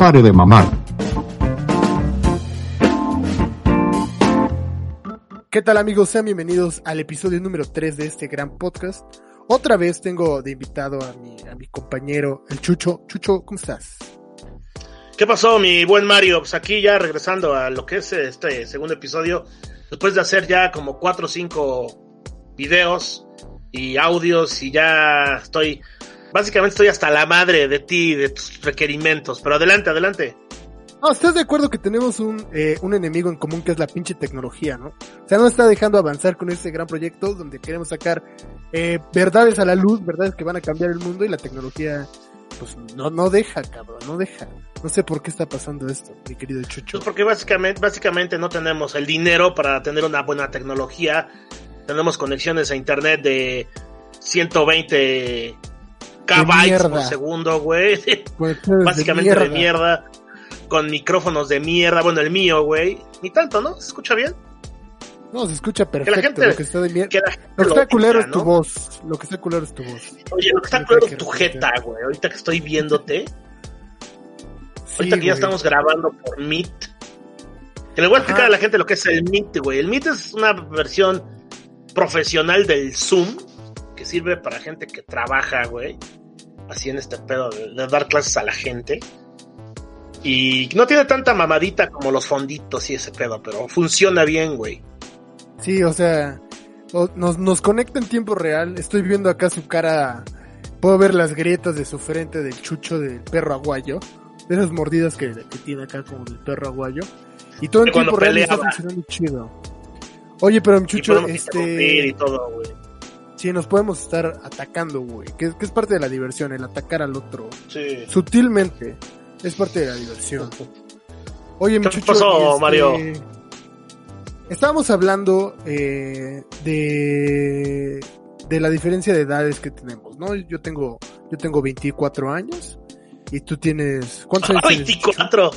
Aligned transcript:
pare 0.00 0.22
de 0.22 0.32
mamar. 0.32 0.64
¿Qué 5.50 5.60
tal 5.60 5.76
amigos? 5.76 6.08
Sean 6.08 6.24
bienvenidos 6.24 6.80
al 6.86 7.00
episodio 7.00 7.38
número 7.38 7.66
3 7.66 7.98
de 7.98 8.06
este 8.06 8.26
gran 8.26 8.56
podcast. 8.56 9.04
Otra 9.46 9.76
vez 9.76 10.00
tengo 10.00 10.40
de 10.40 10.52
invitado 10.52 11.00
a 11.02 11.12
mi, 11.20 11.36
a 11.46 11.54
mi 11.54 11.66
compañero, 11.66 12.46
el 12.48 12.62
Chucho. 12.62 13.02
Chucho, 13.08 13.44
¿cómo 13.44 13.60
estás? 13.60 13.98
¿Qué 15.18 15.26
pasó, 15.26 15.58
mi 15.58 15.84
buen 15.84 16.06
Mario? 16.06 16.38
Pues 16.38 16.54
aquí 16.54 16.80
ya 16.80 16.98
regresando 16.98 17.54
a 17.54 17.68
lo 17.68 17.84
que 17.84 17.98
es 17.98 18.10
este 18.14 18.66
segundo 18.66 18.94
episodio, 18.94 19.44
después 19.90 20.14
de 20.14 20.22
hacer 20.22 20.46
ya 20.46 20.72
como 20.72 20.98
cuatro 20.98 21.26
o 21.26 21.28
cinco 21.28 22.54
videos 22.56 23.26
y 23.70 23.98
audios 23.98 24.62
y 24.62 24.70
ya 24.70 25.40
estoy, 25.42 25.82
básicamente 26.32 26.74
estoy 26.74 26.88
hasta 26.88 27.10
la 27.10 27.26
madre 27.26 27.68
de 27.68 27.78
ti, 27.80 28.14
de 28.14 28.30
tus 28.30 28.60
requerimientos, 28.62 29.40
pero 29.40 29.56
adelante, 29.56 29.90
adelante. 29.90 30.36
No, 31.02 31.10
¿estás 31.10 31.34
de 31.34 31.40
acuerdo 31.40 31.70
que 31.70 31.78
tenemos 31.78 32.20
un, 32.20 32.46
eh, 32.52 32.76
un 32.82 32.92
enemigo 32.92 33.30
en 33.30 33.36
común 33.36 33.62
que 33.62 33.72
es 33.72 33.78
la 33.78 33.86
pinche 33.86 34.14
tecnología, 34.14 34.76
no? 34.76 34.88
O 34.88 35.28
sea, 35.28 35.38
no 35.38 35.46
está 35.46 35.66
dejando 35.66 35.96
avanzar 35.96 36.36
con 36.36 36.50
este 36.50 36.70
gran 36.70 36.86
proyecto 36.86 37.34
donde 37.34 37.58
queremos 37.58 37.88
sacar 37.88 38.22
eh, 38.72 38.98
verdades 39.14 39.58
a 39.58 39.64
la 39.64 39.74
luz, 39.74 40.04
verdades 40.04 40.34
que 40.34 40.44
van 40.44 40.56
a 40.56 40.60
cambiar 40.60 40.90
el 40.90 40.98
mundo 40.98 41.24
y 41.24 41.28
la 41.28 41.38
tecnología, 41.38 42.06
pues 42.58 42.76
no, 42.96 43.08
no 43.08 43.30
deja, 43.30 43.62
cabrón, 43.62 44.00
no 44.06 44.18
deja. 44.18 44.46
No 44.82 44.90
sé 44.90 45.02
por 45.02 45.22
qué 45.22 45.30
está 45.30 45.48
pasando 45.48 45.86
esto, 45.86 46.14
mi 46.28 46.36
querido 46.36 46.62
Chucho. 46.64 46.98
Pues 46.98 47.04
porque 47.04 47.24
básicamente, 47.24 47.80
básicamente 47.80 48.38
no 48.38 48.50
tenemos 48.50 48.94
el 48.94 49.06
dinero 49.06 49.54
para 49.54 49.82
tener 49.82 50.04
una 50.04 50.20
buena 50.22 50.50
tecnología. 50.50 51.28
Tenemos 51.86 52.18
conexiones 52.18 52.70
a 52.70 52.76
internet 52.76 53.22
de 53.22 53.68
120 54.18 55.56
kbytes 56.34 56.82
por 56.84 57.02
segundo, 57.02 57.60
güey. 57.60 58.00
Pues, 58.38 58.58
básicamente 58.66 59.34
de 59.34 59.48
mierda. 59.48 60.04
Con 60.68 60.90
micrófonos 60.90 61.48
de 61.48 61.60
mierda. 61.60 62.02
Bueno, 62.02 62.20
el 62.20 62.30
mío, 62.30 62.62
güey. 62.62 62.98
Ni 63.22 63.30
tanto, 63.30 63.60
¿no? 63.60 63.74
¿Se 63.80 63.88
escucha 63.88 64.14
bien? 64.14 64.34
No, 65.32 65.46
se 65.46 65.54
escucha 65.54 65.88
perfecto. 65.88 66.12
Que 66.12 66.16
la 66.16 66.22
gente, 66.22 66.46
lo 66.46 66.56
que 66.56 66.62
está 66.62 66.80
de 66.80 66.88
mierda. 66.90 67.08
que 67.08 67.20
Lo 67.56 67.64
que 67.64 67.68
está 67.68 67.86
culero 67.86 68.20
es 68.20 68.30
tu 68.30 68.42
voz. 68.42 69.00
Lo 69.06 69.16
que 69.16 69.24
está 69.24 69.38
culero 69.38 69.64
es 69.64 69.74
tu 69.74 69.82
voz. 69.84 70.16
Oye, 70.30 70.50
lo 70.52 70.60
que 70.60 70.66
está 70.66 70.84
creo 70.84 71.06
es 71.06 71.16
tu 71.16 71.26
jeta, 71.26 71.72
güey. 71.84 72.02
Ahorita 72.02 72.28
que 72.28 72.36
estoy 72.36 72.60
viéndote. 72.60 73.24
Sí, 74.86 74.96
Ahorita 74.98 75.18
que 75.18 75.26
ya 75.26 75.34
estamos 75.34 75.62
grabando 75.62 76.10
por 76.12 76.40
Meet. 76.40 76.72
Que 77.94 78.02
le 78.02 78.08
voy 78.08 78.16
a 78.16 78.18
explicar 78.18 78.42
Ajá. 78.42 78.46
a 78.48 78.50
la 78.50 78.58
gente 78.58 78.78
lo 78.78 78.86
que 78.86 78.94
es 78.94 79.06
el 79.06 79.22
Meet, 79.24 79.58
güey. 79.58 79.78
El 79.78 79.88
Meet 79.88 80.06
es 80.06 80.32
una 80.34 80.52
versión 80.52 81.22
profesional 81.94 82.66
del 82.66 82.94
Zoom 82.94 83.36
que 83.96 84.04
sirve 84.04 84.36
para 84.36 84.58
gente 84.58 84.86
que 84.86 85.02
trabaja, 85.02 85.64
güey. 85.66 85.98
Así 86.70 86.88
en 86.88 86.98
este 86.98 87.18
pedo 87.18 87.50
de, 87.50 87.74
de 87.74 87.86
dar 87.86 88.06
clases 88.08 88.36
a 88.36 88.44
la 88.44 88.52
gente. 88.52 89.00
Y 90.22 90.68
no 90.74 90.86
tiene 90.86 91.04
tanta 91.04 91.34
mamadita 91.34 91.88
como 91.88 92.10
los 92.10 92.26
fonditos 92.26 92.88
y 92.90 92.94
ese 92.94 93.10
pedo, 93.10 93.42
pero 93.42 93.68
funciona 93.68 94.24
bien, 94.24 94.56
güey. 94.56 94.82
Sí, 95.60 95.82
o 95.82 95.92
sea, 95.92 96.40
nos, 97.14 97.38
nos 97.38 97.60
conecta 97.60 97.98
en 97.98 98.06
tiempo 98.06 98.34
real. 98.34 98.78
Estoy 98.78 99.02
viendo 99.02 99.30
acá 99.30 99.50
su 99.50 99.66
cara. 99.66 100.24
Puedo 100.80 100.96
ver 100.98 101.14
las 101.14 101.34
grietas 101.34 101.74
de 101.74 101.84
su 101.84 101.98
frente 101.98 102.42
del 102.42 102.60
chucho 102.60 102.98
del 102.98 103.20
perro 103.20 103.54
aguayo. 103.54 104.00
De 104.48 104.56
esas 104.56 104.72
mordidas 104.72 105.16
que, 105.16 105.32
que 105.32 105.58
tiene 105.58 105.84
acá 105.84 106.02
como 106.02 106.24
del 106.24 106.38
perro 106.38 106.68
aguayo. 106.68 107.02
Y 107.60 107.68
todo 107.68 107.86
en 107.86 107.92
tiempo 107.92 108.16
real 108.16 108.38
está 108.38 108.56
funcionando 108.56 109.02
chido. 109.08 109.50
Oye, 110.40 110.60
pero 110.60 110.80
Y 110.80 110.86
Chucho, 110.86 111.28
y 111.28 111.32
este, 111.32 112.14
todo, 112.18 112.50
güey. 112.50 112.79
Sí, 113.40 113.52
nos 113.54 113.66
podemos 113.66 114.00
estar 114.00 114.26
atacando, 114.44 115.00
güey. 115.00 115.28
Que, 115.38 115.56
que 115.56 115.64
es 115.64 115.70
parte 115.70 115.94
de 115.94 116.00
la 116.00 116.10
diversión, 116.10 116.52
el 116.52 116.62
atacar 116.62 117.00
al 117.00 117.16
otro. 117.16 117.48
Sí. 117.68 118.04
Sutilmente. 118.06 118.98
Es 119.42 119.54
parte 119.54 119.80
de 119.80 119.86
la 119.86 119.94
diversión. 119.94 120.50
Oye, 121.58 121.78
mi 121.78 121.86
¿Qué 121.86 121.92
Chucho, 121.92 122.06
pasó, 122.06 122.50
este, 122.50 122.60
Mario? 122.60 122.92
Estábamos 124.50 124.90
hablando 124.90 125.56
eh, 125.64 126.42
de 126.64 128.00
de 128.48 128.60
la 128.60 128.68
diferencia 128.68 129.14
de 129.14 129.20
edades 129.20 129.60
que 129.60 129.70
tenemos, 129.70 130.18
¿no? 130.18 130.34
Yo 130.34 130.60
tengo 130.60 130.98
yo 131.30 131.38
tengo 131.38 131.62
24 131.62 132.32
años 132.32 132.78
y 133.30 133.40
tú 133.40 133.56
tienes 133.56 134.26
¿cuántos 134.28 134.50
años 134.50 134.62
tienes? 134.66 134.86
24. 134.86 135.50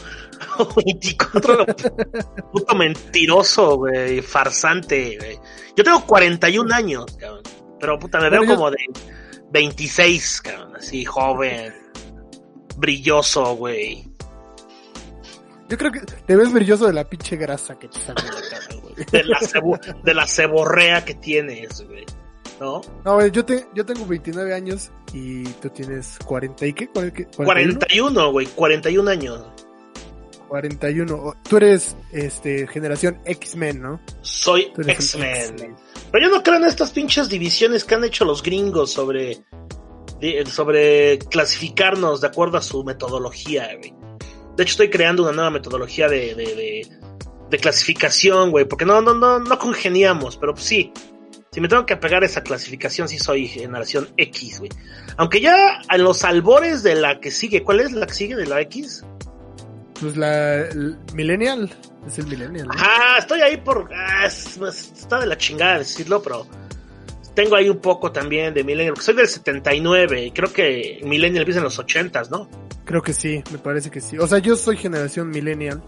24. 0.86 1.66
Puto 2.54 2.76
mentiroso, 2.76 3.78
güey. 3.78 4.22
Farsante, 4.22 5.18
güey. 5.18 5.40
Yo 5.76 5.84
tengo 5.84 6.06
41 6.06 6.74
años, 6.74 7.06
cabrón. 7.20 7.44
Pero 7.84 8.00
puta, 8.00 8.18
me 8.22 8.30
veo 8.30 8.46
como 8.46 8.72
de 8.72 8.78
26, 9.52 10.42
cabrón. 10.42 10.78
Así, 10.78 11.04
joven. 11.04 11.74
Brilloso, 12.78 13.58
güey. 13.58 14.08
Yo 15.68 15.78
creo 15.78 15.92
que 15.92 16.00
te 16.00 16.36
ves 16.38 16.54
brilloso 16.54 16.88
de 16.88 16.94
la 16.94 17.04
pinche 17.04 17.36
grasa 17.36 17.78
que 17.78 17.90
te 17.90 18.00
sale 18.00 18.22
de 18.22 18.30
la 18.30 18.42
cara, 18.50 18.76
güey. 18.82 18.96
De 19.12 19.24
la, 19.26 19.40
cebo- 19.40 20.02
de 20.04 20.14
la 20.14 20.26
ceborrea 20.28 21.04
que 21.04 21.16
tienes, 21.16 21.86
güey. 21.86 22.06
¿No? 22.62 22.80
No, 23.04 23.16
güey, 23.16 23.32
yo 23.32 23.44
te 23.44 23.66
yo 23.74 23.86
tengo 23.86 24.06
29 24.06 24.54
años 24.54 24.90
y 25.12 25.44
tú 25.44 25.70
tienes 25.70 26.18
40 26.26 26.66
y 26.68 26.74
qué? 26.74 26.88
41? 26.88 27.46
41, 27.46 28.32
güey. 28.32 28.46
41 28.48 29.10
años. 29.12 29.44
41. 30.54 31.16
O- 31.16 31.36
Tú 31.50 31.58
eres 31.58 31.98
este 32.12 32.68
generación 32.68 33.18
X-Men, 33.26 33.82
¿no? 33.82 34.00
Soy 34.22 34.72
X-Men. 34.78 35.76
Pero 36.12 36.26
yo 36.26 36.30
no 36.30 36.44
creo 36.44 36.58
en 36.58 36.66
estas 36.66 36.92
pinches 36.92 37.28
divisiones 37.28 37.84
que 37.84 37.96
han 37.96 38.04
hecho 38.04 38.24
los 38.24 38.44
gringos 38.44 38.92
sobre, 38.94 39.44
sobre 40.46 41.18
clasificarnos 41.18 42.22
de 42.22 42.28
acuerdo 42.28 42.60
a 42.60 42.62
su 42.62 42.84
metodología, 42.84 43.68
güey. 43.80 43.96
De 44.56 44.62
hecho, 44.62 44.74
estoy 44.74 44.92
creando 44.92 45.24
una 45.24 45.32
nueva 45.32 45.50
metodología 45.50 46.08
de, 46.08 46.36
de, 46.36 46.46
de, 46.56 46.88
de 47.50 47.58
clasificación, 47.58 48.52
güey, 48.52 48.66
porque 48.66 48.86
no, 48.86 49.02
no, 49.02 49.16
no, 49.16 49.40
no 49.40 49.58
congeniamos, 49.58 50.38
pero 50.38 50.54
pues 50.54 50.66
sí. 50.66 50.94
Si 51.52 51.62
me 51.62 51.68
tengo 51.68 51.88
que 51.88 51.98
pegar 51.98 52.24
esa 52.24 52.44
clasificación, 52.44 53.08
sí 53.10 53.18
soy 53.18 53.48
generación 53.48 54.08
X, 54.18 54.60
güey. 54.60 54.70
Aunque 55.18 55.42
ya 55.42 55.82
a 55.88 55.98
los 55.98 56.24
albores 56.24 56.84
de 56.84 56.94
la 56.94 57.20
que 57.20 57.32
sigue, 57.32 57.64
¿cuál 57.64 57.80
es 57.80 57.92
la 57.92 58.06
que 58.06 58.14
sigue 58.14 58.36
de 58.36 58.46
la 58.46 58.62
X? 58.62 59.04
Pues 60.04 60.18
la 60.18 60.56
el 60.62 60.98
millennial, 61.16 61.72
es 62.06 62.20
el 62.20 62.28
millennial. 62.28 62.68
¿no? 62.68 62.74
Ajá, 62.74 63.18
estoy 63.20 63.42
ahí 63.42 63.58
por. 63.58 63.90
ah, 63.96 64.26
es- 64.26 64.58
es- 64.58 64.92
está 65.00 65.20
de 65.20 65.28
la 65.28 65.38
chingada 65.38 65.80
decirlo, 65.80 66.22
pero 66.22 66.46
tengo 67.34 67.56
ahí 67.56 67.70
un 67.70 67.80
poco 67.80 68.12
también 68.12 68.54
de 68.54 68.64
Millennial. 68.64 68.94
porque 68.94 69.06
Soy 69.06 69.16
del 69.16 69.28
79 69.28 70.26
y 70.26 70.32
creo 70.32 70.52
que 70.54 71.00
Millennial 71.04 71.42
empieza 71.44 71.60
en 71.60 71.64
los 71.64 71.80
80, 71.80 72.22
¿no? 72.30 72.48
Creo 72.86 73.02
que 73.02 73.14
sí, 73.14 73.42
me 73.52 73.58
parece 73.58 73.90
que 73.90 74.02
sí. 74.02 74.18
O 74.18 74.28
sea, 74.28 74.38
yo 74.40 74.56
soy 74.56 74.76
generación 74.78 75.30
millennial, 75.30 75.82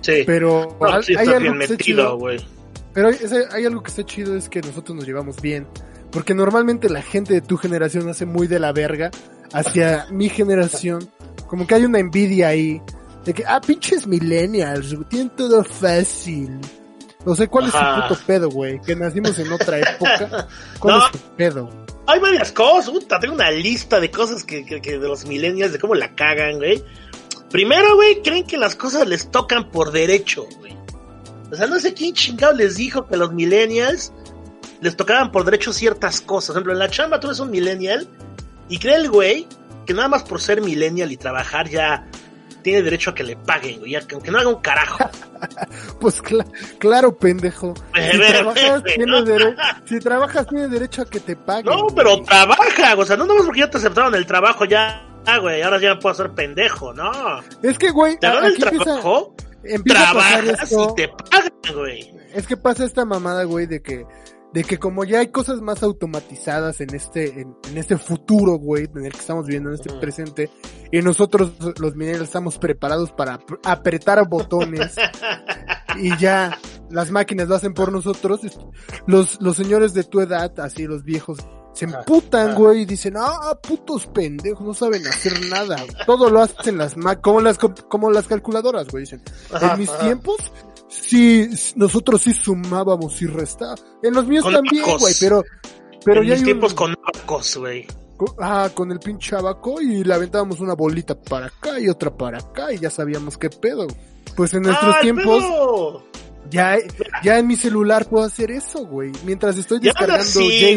Sí. 0.00 0.24
pero 0.26 0.76
No, 0.80 0.92
hay, 0.94 1.02
sí, 1.04 1.14
hay 1.16 1.28
algo 1.28 1.40
que 1.40 1.50
metido, 1.58 1.76
chido. 1.78 2.16
güey. 2.18 2.40
Pero 2.92 3.08
hay, 3.08 3.16
hay 3.52 3.64
algo 3.66 3.82
que 3.84 3.90
está 3.90 4.04
chido 4.04 4.36
es 4.36 4.48
que 4.48 4.60
nosotros 4.60 4.96
nos 4.96 5.06
llevamos 5.06 5.40
bien. 5.40 5.66
Porque 6.10 6.34
normalmente 6.34 6.90
la 6.90 7.02
gente 7.02 7.34
de 7.34 7.40
tu 7.40 7.56
generación 7.56 8.08
hace 8.08 8.26
muy 8.26 8.48
de 8.48 8.58
la 8.58 8.72
verga 8.72 9.12
hacia 9.52 10.06
mi 10.10 10.28
generación. 10.28 11.08
Como 11.46 11.66
que 11.68 11.76
hay 11.76 11.84
una 11.84 12.00
envidia 12.00 12.48
ahí. 12.48 12.82
De 13.24 13.34
que, 13.34 13.44
ah, 13.46 13.60
pinches 13.60 14.06
millennials, 14.06 14.94
tienen 15.08 15.30
todo 15.30 15.62
fácil. 15.64 16.58
No 17.26 17.34
sé 17.34 17.48
cuál 17.48 17.66
es 17.66 17.72
su 17.72 17.78
puto 17.78 18.20
pedo, 18.26 18.48
güey. 18.48 18.80
Que 18.80 18.96
nacimos 18.96 19.38
en 19.38 19.52
otra 19.52 19.78
época. 19.80 20.48
¿Cuál 20.78 20.98
No. 20.98 21.04
es 21.06 21.12
tu 21.12 21.18
pedo? 21.36 21.68
Hay 22.06 22.18
varias 22.18 22.50
cosas, 22.50 22.90
puta, 22.90 23.20
tengo 23.20 23.34
una 23.34 23.50
lista 23.50 24.00
de 24.00 24.10
cosas 24.10 24.42
que, 24.42 24.64
que- 24.64 24.80
que 24.80 24.98
de 24.98 25.06
los 25.06 25.26
millennials, 25.26 25.72
de 25.72 25.78
cómo 25.78 25.94
la 25.94 26.14
cagan, 26.14 26.56
güey. 26.56 26.82
Primero, 27.50 27.94
güey, 27.96 28.22
creen 28.22 28.46
que 28.46 28.56
las 28.56 28.74
cosas 28.74 29.06
les 29.06 29.30
tocan 29.30 29.70
por 29.70 29.92
derecho, 29.92 30.46
güey. 30.58 30.76
O 31.52 31.54
sea, 31.56 31.66
no 31.66 31.78
sé 31.78 31.92
quién 31.94 32.14
chingado 32.14 32.52
les 32.54 32.76
dijo 32.76 33.06
que 33.06 33.16
los 33.16 33.32
millennials 33.32 34.12
les 34.80 34.96
tocaban 34.96 35.30
por 35.30 35.44
derecho 35.44 35.72
ciertas 35.72 36.20
cosas. 36.20 36.48
Por 36.48 36.56
ejemplo, 36.56 36.72
en 36.72 36.78
la 36.78 36.88
chamba 36.90 37.20
tú 37.20 37.26
eres 37.26 37.40
un 37.40 37.50
millennial 37.50 38.08
y 38.68 38.78
cree 38.78 38.96
el 38.96 39.10
güey 39.10 39.46
que 39.84 39.92
nada 39.92 40.08
más 40.08 40.22
por 40.22 40.40
ser 40.40 40.62
millennial 40.62 41.10
y 41.12 41.16
trabajar 41.16 41.68
ya 41.68 42.06
tiene 42.62 42.82
derecho 42.82 43.10
a 43.10 43.14
que 43.14 43.22
le 43.24 43.36
paguen, 43.36 43.78
güey, 43.80 43.92
que 44.06 44.14
aunque 44.14 44.30
no 44.30 44.38
haga 44.38 44.48
un 44.48 44.60
carajo. 44.60 44.98
Pues 46.00 46.22
cla- 46.22 46.46
claro, 46.78 47.16
pendejo. 47.16 47.72
Si 47.94 48.18
trabajas, 48.18 48.82
tienes 48.84 49.24
dere- 49.24 49.56
si 49.86 49.98
trabajas, 49.98 50.46
tienes 50.46 50.70
derecho 50.70 51.02
a 51.02 51.06
que 51.06 51.20
te 51.20 51.34
paguen. 51.36 51.64
No, 51.74 51.82
güey. 51.84 51.94
pero 51.96 52.22
trabaja, 52.22 52.94
o 52.96 53.04
sea, 53.06 53.16
no 53.16 53.24
nomás 53.26 53.44
porque 53.46 53.60
ya 53.60 53.70
te 53.70 53.78
aceptaron 53.78 54.14
el 54.14 54.26
trabajo 54.26 54.64
ya, 54.66 55.02
ah, 55.26 55.38
güey, 55.38 55.62
ahora 55.62 55.80
ya 55.80 55.98
puedo 55.98 56.12
hacer 56.12 56.30
pendejo, 56.32 56.92
no. 56.92 57.10
Es 57.62 57.78
que, 57.78 57.90
güey, 57.90 58.18
Te 58.18 58.26
dan 58.26 58.44
el 58.44 58.52
empieza, 58.62 58.84
trabajo, 58.84 59.34
empieza 59.64 60.10
a 60.10 60.14
pasar 60.14 60.44
trabajas 60.44 60.62
esto. 60.72 60.88
y 60.90 60.94
te 60.94 61.08
pagan, 61.08 61.52
güey. 61.74 62.14
Es 62.34 62.46
que 62.46 62.56
pasa 62.58 62.84
esta 62.84 63.04
mamada, 63.06 63.44
güey, 63.44 63.66
de 63.66 63.80
que, 63.82 64.04
de 64.52 64.64
que 64.64 64.78
como 64.78 65.04
ya 65.04 65.20
hay 65.20 65.28
cosas 65.28 65.60
más 65.60 65.82
automatizadas 65.82 66.80
en 66.80 66.94
este, 66.94 67.40
en, 67.40 67.56
en 67.68 67.78
este 67.78 67.96
futuro, 67.98 68.54
güey, 68.58 68.88
en 68.94 69.04
el 69.06 69.12
que 69.12 69.18
estamos 69.18 69.46
viviendo, 69.46 69.70
en 69.70 69.76
este 69.76 69.92
presente, 69.94 70.50
y 70.90 71.00
nosotros, 71.02 71.52
los 71.78 71.94
mineros, 71.94 72.22
estamos 72.22 72.58
preparados 72.58 73.12
para 73.12 73.34
ap- 73.34 73.64
apretar 73.64 74.28
botones, 74.28 74.94
y 75.98 76.16
ya 76.18 76.58
las 76.90 77.10
máquinas 77.10 77.48
lo 77.48 77.54
hacen 77.54 77.74
por 77.74 77.92
nosotros, 77.92 78.40
los, 79.06 79.40
los 79.40 79.56
señores 79.56 79.94
de 79.94 80.04
tu 80.04 80.20
edad, 80.20 80.58
así 80.60 80.86
los 80.86 81.04
viejos, 81.04 81.38
se 81.72 81.84
emputan, 81.84 82.56
güey, 82.56 82.80
y 82.82 82.84
dicen, 82.84 83.14
ah, 83.16 83.56
putos 83.62 84.08
pendejos, 84.08 84.66
no 84.66 84.74
saben 84.74 85.06
hacer 85.06 85.32
nada. 85.48 85.76
Todo 86.04 86.28
lo 86.28 86.42
hacen 86.42 86.76
las 86.76 86.96
como 87.22 87.40
las, 87.40 87.58
como 87.58 88.10
las 88.10 88.26
calculadoras, 88.26 88.88
güey, 88.88 89.04
dicen. 89.04 89.22
en 89.62 89.78
mis 89.78 89.96
tiempos, 89.98 90.52
sí, 90.90 91.48
nosotros 91.76 92.20
sí 92.22 92.34
sumábamos 92.34 93.20
y 93.22 93.26
restábamos. 93.26 93.84
En 94.02 94.14
los 94.14 94.26
míos 94.26 94.44
también, 94.50 94.84
güey, 94.98 95.14
pero, 95.18 95.42
pero 96.04 96.20
en 96.22 96.26
ya 96.28 96.32
mis 96.34 96.40
hay 96.40 96.44
tiempos 96.44 96.72
un- 96.72 96.76
con 96.76 96.96
abacos, 97.14 97.56
güey. 97.56 97.86
Ah, 98.38 98.68
con 98.74 98.92
el 98.92 98.98
pinche 98.98 99.34
abaco 99.34 99.80
y 99.80 100.04
le 100.04 100.12
aventábamos 100.12 100.60
una 100.60 100.74
bolita 100.74 101.14
para 101.18 101.46
acá 101.46 101.80
y 101.80 101.88
otra 101.88 102.14
para 102.14 102.36
acá 102.38 102.70
y 102.70 102.78
ya 102.78 102.90
sabíamos 102.90 103.38
qué 103.38 103.48
pedo. 103.48 103.86
Pues 104.36 104.52
en 104.52 104.62
nuestros 104.62 104.94
¡Ah, 104.94 105.00
tiempos, 105.00 105.42
pedo! 105.42 106.04
ya, 106.50 106.76
ya 107.22 107.38
en 107.38 107.46
mi 107.46 107.56
celular 107.56 108.06
puedo 108.10 108.24
hacer 108.26 108.50
eso, 108.50 108.84
güey. 108.86 109.10
Mientras 109.24 109.56
estoy 109.56 109.78
descargando 109.80 110.22
sí, 110.22 110.76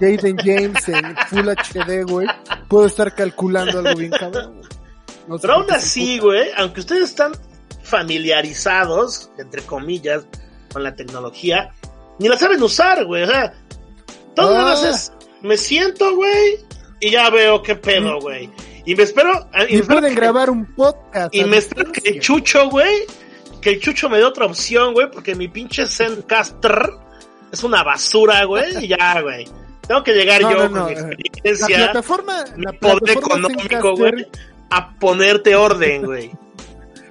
Jaden, 0.00 0.36
James 0.38 0.88
en 0.88 1.16
Full 1.28 1.48
HD, 1.50 2.02
güey, 2.10 2.26
puedo 2.68 2.86
estar 2.86 3.14
calculando 3.14 3.80
algo 3.80 3.94
bien 3.98 4.10
cabrón. 4.10 4.62
No 5.28 5.38
Pero 5.38 5.54
aún 5.54 5.70
así, 5.70 6.18
güey, 6.18 6.48
aunque 6.56 6.80
ustedes 6.80 7.10
están 7.10 7.32
familiarizados, 7.84 9.30
entre 9.38 9.62
comillas, 9.62 10.24
con 10.72 10.82
la 10.82 10.94
tecnología, 10.94 11.70
ni 12.18 12.28
la 12.28 12.36
saben 12.38 12.62
usar, 12.62 13.04
güey. 13.04 13.22
O 13.22 13.26
sea, 13.26 13.54
todo 14.34 14.56
Ah. 14.56 14.92
me 15.42 15.56
siento, 15.56 16.14
güey, 16.16 16.58
y 17.00 17.10
ya 17.10 17.30
veo 17.30 17.62
qué 17.62 17.76
pedo, 17.76 18.18
güey. 18.20 18.50
Y 18.86 18.94
me 18.94 19.02
espero, 19.04 19.48
y 19.54 19.56
me 19.58 19.70
Y 19.70 19.74
espero 19.76 20.00
pueden 20.00 20.14
que- 20.14 20.20
grabar 20.20 20.50
un 20.50 20.66
podcast. 20.74 21.34
y 21.34 21.44
me 21.44 21.56
espero 21.58 21.90
que 21.92 22.00
el. 22.08 22.20
Chucho, 22.20 22.68
güey, 22.68 23.04
que 23.60 23.70
el 23.70 23.80
Chucho 23.80 24.08
me 24.08 24.18
dé 24.18 24.24
otra 24.24 24.46
opción, 24.46 24.92
güey, 24.92 25.10
porque 25.10 25.34
mi 25.34 25.48
pinche 25.48 25.86
Zencaster 25.86 26.90
es 27.52 27.62
una 27.64 27.82
basura, 27.82 28.44
güey, 28.44 28.84
y 28.84 28.88
ya, 28.88 29.20
güey. 29.22 29.46
Tengo 29.86 30.02
que 30.02 30.12
llegar 30.14 30.40
No, 30.42 30.50
yo 30.50 30.68
no, 30.68 30.80
con 30.80 30.86
mi 30.88 30.94
La 30.94 31.00
experiencia, 31.00 31.66
plataforma, 31.76 32.44
mi 32.56 32.64
la 32.64 32.72
poder 32.72 32.98
plataforma 33.00 33.48
económico, 33.48 33.96
güey, 33.96 34.26
a 34.70 34.94
ponerte 34.98 35.54
orden, 35.54 36.04
güey. 36.06 36.30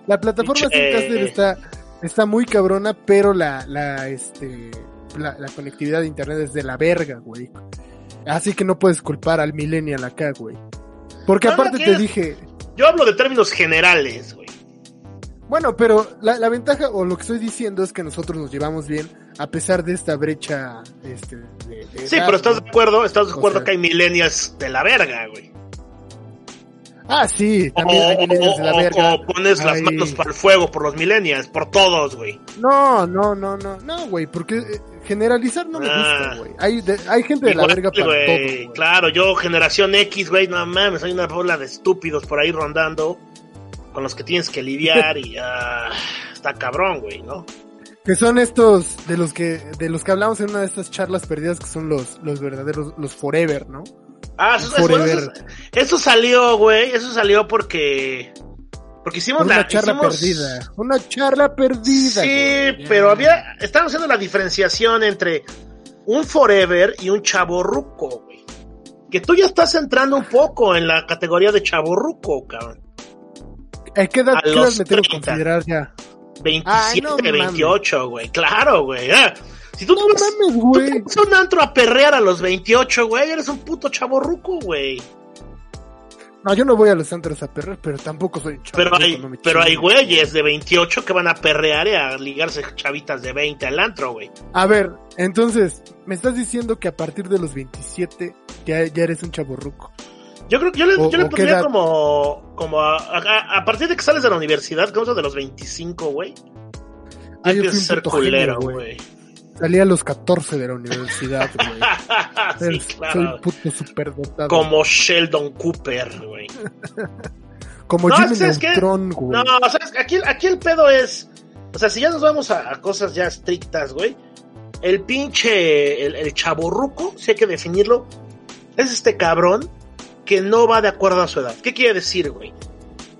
La 0.08 0.20
plataforma 0.20 0.68
Pinche- 0.68 0.92
Zencaster 0.92 1.18
está, 1.24 1.58
está 2.02 2.26
muy 2.26 2.46
cabrona, 2.46 2.94
pero 2.94 3.34
la, 3.34 3.66
la, 3.68 4.08
este, 4.10 4.72
la, 5.18 5.38
la 5.40 5.48
conectividad 5.50 6.02
de 6.02 6.08
internet 6.08 6.40
es 6.40 6.54
de 6.54 6.64
la 6.64 6.78
verga, 6.78 7.20
güey. 7.20 7.50
Así 8.26 8.54
que 8.54 8.64
no 8.66 8.80
puedes 8.80 9.02
culpar 9.02 9.40
al 9.40 9.54
millennial 9.54 10.04
acá, 10.04 10.32
güey. 10.38 10.58
Porque 11.26 11.48
No, 11.48 11.54
aparte 11.54 11.78
te 11.84 11.98
dije, 11.98 12.38
Yo 12.76 12.88
hablo 12.88 13.06
de 13.06 13.14
términos 13.14 13.52
generales, 13.52 14.34
güey. 14.36 14.48
bueno, 15.50 15.76
pero 15.78 16.08
la, 16.22 16.38
la 16.40 16.50
ventaja 16.50 16.90
o 16.90 17.06
lo 17.06 17.16
que 17.16 17.22
estoy 17.22 17.40
diciendo 17.40 17.84
es 17.84 17.94
que 17.94 18.04
nosotros 18.04 18.38
nos 18.38 18.52
llevamos 18.52 18.88
bien 18.88 19.08
a 19.40 19.48
pesar 19.48 19.84
de 19.84 19.94
esta 19.94 20.16
brecha, 20.16 20.84
este, 21.04 21.38
de, 21.38 21.88
de 21.94 22.08
Sí, 22.08 22.16
edad, 22.18 22.26
pero 22.26 22.38
estás 22.38 22.62
de 22.62 22.70
acuerdo, 22.70 23.04
estás 23.06 23.28
de 23.28 23.34
acuerdo 23.34 23.60
sea- 23.60 23.66
que 23.66 23.72
hay 23.72 23.78
millennials 23.78 24.56
de 24.60 24.70
la 24.70 24.84
verga, 24.84 25.28
güey. 25.32 25.52
Ah, 27.16 27.28
sí, 27.28 27.70
O, 27.70 27.74
también 27.74 28.04
hay 28.04 28.18
millennials 28.28 28.58
de 28.58 28.64
la 28.64 28.74
o- 28.74 28.78
verga. 28.78 29.14
o 29.14 29.26
pones 29.26 29.64
las 29.64 29.82
manos 29.82 30.12
para 30.14 30.30
el 30.32 30.36
fuego 30.36 30.72
por 30.72 30.84
los 30.84 30.96
millennials, 30.96 31.48
por 31.48 31.70
todos, 31.70 32.16
güey. 32.16 32.40
No, 32.60 33.06
no, 33.06 33.36
no, 33.36 33.56
no, 33.58 33.78
no, 33.82 34.08
güey, 34.08 34.26
porque 34.28 34.58
eh, 34.58 34.82
generalizar 35.06 35.68
no 35.68 35.80
me 35.80 35.88
Ah. 35.90 35.96
gusta, 36.30 36.36
güey. 36.40 36.52
Hay, 36.60 36.82
de- 36.82 37.00
hay 37.10 37.24
gente 37.24 37.46
de 37.48 37.56
la 37.56 37.68
verga 37.68 37.92
para 37.92 38.06
güey, 38.06 38.64
todo. 38.66 38.74
Claro, 38.74 39.10
yo 39.10 39.36
generación 39.36 39.94
X, 39.96 40.30
güey, 40.30 40.48
no 40.48 40.66
mames, 40.66 41.04
hay 41.04 41.12
una 41.12 41.28
bola 41.28 41.58
de 41.58 41.66
estúpidos 41.66 42.26
por 42.26 42.40
ahí 42.40 42.52
rondando 42.52 43.18
con 43.94 44.02
los 44.04 44.16
que 44.16 44.24
tienes 44.24 44.50
que 44.50 44.64
lidiar 44.64 45.18
y 45.20 45.38
ah, 45.38 45.90
está 46.34 46.54
cabrón, 46.54 47.02
güey, 47.02 47.22
¿no? 47.22 47.46
Que 48.04 48.16
son 48.16 48.38
estos 48.38 49.08
de 49.08 49.16
los 49.18 49.34
que 49.34 49.60
de 49.78 49.88
los 49.90 50.04
que 50.04 50.12
hablamos 50.12 50.40
en 50.42 50.50
una 50.50 50.60
de 50.62 50.66
estas 50.66 50.92
charlas 50.92 51.26
perdidas 51.26 51.60
que 51.60 51.68
son 51.68 51.88
los 51.88 52.20
los 52.24 52.42
verdaderos 52.42 52.94
los 52.98 53.14
forever, 53.16 53.70
¿no? 53.70 53.84
Ah, 54.38 54.58
eso, 54.60 54.76
eso- 54.76 55.06
eso- 55.06 55.32
eso 55.74 55.98
salió, 56.00 56.58
güey, 56.58 56.92
eso 56.92 57.12
salió 57.12 57.48
porque 57.48 58.34
porque 59.04 59.20
hicimos 59.20 59.42
una 59.44 59.58
la 59.58 59.68
charla 59.68 59.94
hicimos- 59.94 60.16
perdida, 60.20 60.72
una 60.78 61.08
charla 61.10 61.56
perdida. 61.56 62.22
Sí, 62.22 62.74
güey. 62.76 62.88
Pero 62.88 63.12
había 63.12 63.54
estábamos 63.60 63.92
haciendo 63.94 64.08
la 64.08 64.18
diferenciación 64.18 65.04
entre 65.04 65.44
un 66.06 66.24
forever 66.24 66.96
y 67.02 67.10
un 67.10 67.22
chaborruco, 67.22 68.24
güey. 68.26 68.44
Que 69.12 69.20
tú 69.22 69.36
ya 69.36 69.46
estás 69.46 69.76
entrando 69.76 70.16
un 70.16 70.24
poco 70.26 70.76
en 70.76 70.88
la 70.88 71.06
categoría 71.06 71.52
de 71.52 71.62
chaborruco, 71.62 72.48
cabrón. 72.48 72.82
¿A 73.96 74.08
qué 74.08 74.22
edad, 74.22 74.36
me 74.44 74.52
tengo 74.52 74.72
que 74.72 74.84
30. 74.86 75.10
considerar 75.12 75.64
ya? 75.68 75.94
27, 76.42 76.66
Ay, 76.96 77.02
no 77.02 77.10
mames. 77.18 77.32
28, 77.32 78.10
güey. 78.10 78.30
Claro, 78.30 78.86
güey. 78.86 79.10
Si 79.78 79.86
tú 79.86 79.96
No 79.96 80.06
te 80.08 80.14
mames, 80.14 80.60
tú 80.60 80.70
güey. 80.70 80.92
te 80.92 81.00
vas 81.02 81.18
a 81.18 81.22
un 81.24 81.34
antro 81.34 81.62
a 81.62 81.74
perrear 81.74 82.14
a 82.14 82.20
los 82.22 82.42
28, 82.42 83.08
güey, 83.08 83.32
eres 83.32 83.48
un 83.50 83.60
puto 83.60 83.90
chaborruco, 83.90 84.60
güey. 84.60 85.02
No, 86.46 86.54
yo 86.54 86.66
no 86.66 86.76
voy 86.76 86.90
a 86.90 86.96
los 86.96 87.12
antros 87.14 87.42
a 87.42 87.48
perrer, 87.52 87.80
pero 87.82 87.98
tampoco 87.98 88.40
soy 88.42 88.60
chavo. 88.62 88.84
Pero 88.84 88.96
hay, 88.98 89.18
no 89.18 89.32
pero 89.42 89.62
hay 89.64 89.76
güeyes 89.78 90.34
de 90.34 90.42
28 90.42 91.06
que 91.06 91.14
van 91.14 91.30
a 91.30 91.36
perrear 91.36 91.88
y 91.88 91.92
a 91.96 92.18
ligarse 92.18 92.62
chavitas 92.76 93.22
de 93.22 93.32
20 93.32 93.66
al 93.66 93.80
antro, 93.80 94.12
güey. 94.12 94.30
A 94.54 94.66
ver, 94.68 94.92
entonces, 95.18 95.82
me 96.06 96.16
estás 96.16 96.36
diciendo 96.36 96.78
que 96.78 96.90
a 96.90 96.96
partir 96.98 97.30
de 97.30 97.40
los 97.40 97.54
27 97.54 98.36
ya, 98.66 98.84
ya 98.86 99.04
eres 99.06 99.24
un 99.24 99.32
chaborruco. 99.32 99.94
Yo 100.50 100.60
creo 100.60 100.74
que 100.74 100.80
yo 100.80 100.86
le, 100.86 100.96
O- 100.96 101.10
yo 101.10 101.18
le 101.18 101.24
o 101.24 101.30
qué 101.30 101.36
pondría 101.38 101.62
como, 101.62 102.54
como 102.58 102.82
a, 102.82 102.98
a- 102.98 103.58
a 103.60 103.64
partir 103.66 103.88
de 103.88 103.96
que 103.96 104.04
sales 104.04 104.22
de 104.22 104.30
la 104.30 104.36
universidad, 104.36 104.90
como 104.90 105.14
de 105.16 105.22
los 105.22 105.34
25, 105.34 106.08
güey. 106.08 106.34
Fui 107.42 107.60
un 107.60 107.72
ser 107.74 108.04
culero, 108.04 108.60
güey. 108.60 108.98
Salí 109.60 109.80
a 109.80 109.86
los 109.86 110.04
14 110.04 110.58
de 110.58 110.68
la 110.68 110.74
universidad, 110.74 111.50
güey. 112.60 112.80
sí, 112.80 112.88
Soy 113.12 113.28
puto 113.42 113.72
superdotado. 113.72 114.50
Como 114.50 114.84
Sheldon 114.84 115.52
Cooper, 115.54 116.22
güey. 116.26 116.48
Como 117.88 118.10
No, 118.10 118.16
Jimmy 118.16 118.36
¿sabes 118.36 118.60
güey. 118.60 118.76
No, 119.32 119.44
o 119.62 119.70
sea, 119.70 119.80
aquí, 120.00 120.18
aquí 120.26 120.48
el 120.48 120.58
pedo 120.58 120.90
es. 120.90 121.30
O 121.74 121.80
sea, 121.80 121.90
si 121.90 122.02
ya 122.02 122.10
nos 122.10 122.22
vamos 122.22 122.50
a, 122.50 122.72
a 122.72 122.82
cosas 122.82 123.14
ya 123.14 123.28
estrictas, 123.28 123.94
güey. 123.94 124.16
El 124.82 125.02
pinche. 125.02 126.06
El, 126.06 126.16
el 126.16 126.34
chaborruco, 126.34 127.14
si 127.18 127.32
hay 127.32 127.36
que 127.38 127.46
definirlo. 127.48 128.08
Es 128.78 128.92
este 128.92 129.18
cabrón 129.18 129.70
que 130.26 130.42
no 130.42 130.68
va 130.68 130.82
de 130.82 130.88
acuerdo 130.88 131.22
a 131.22 131.28
su 131.28 131.42
edad. 131.42 131.56
¿Qué 131.62 131.74
quiere 131.74 131.94
decir, 131.94 132.32
güey? 132.32 132.54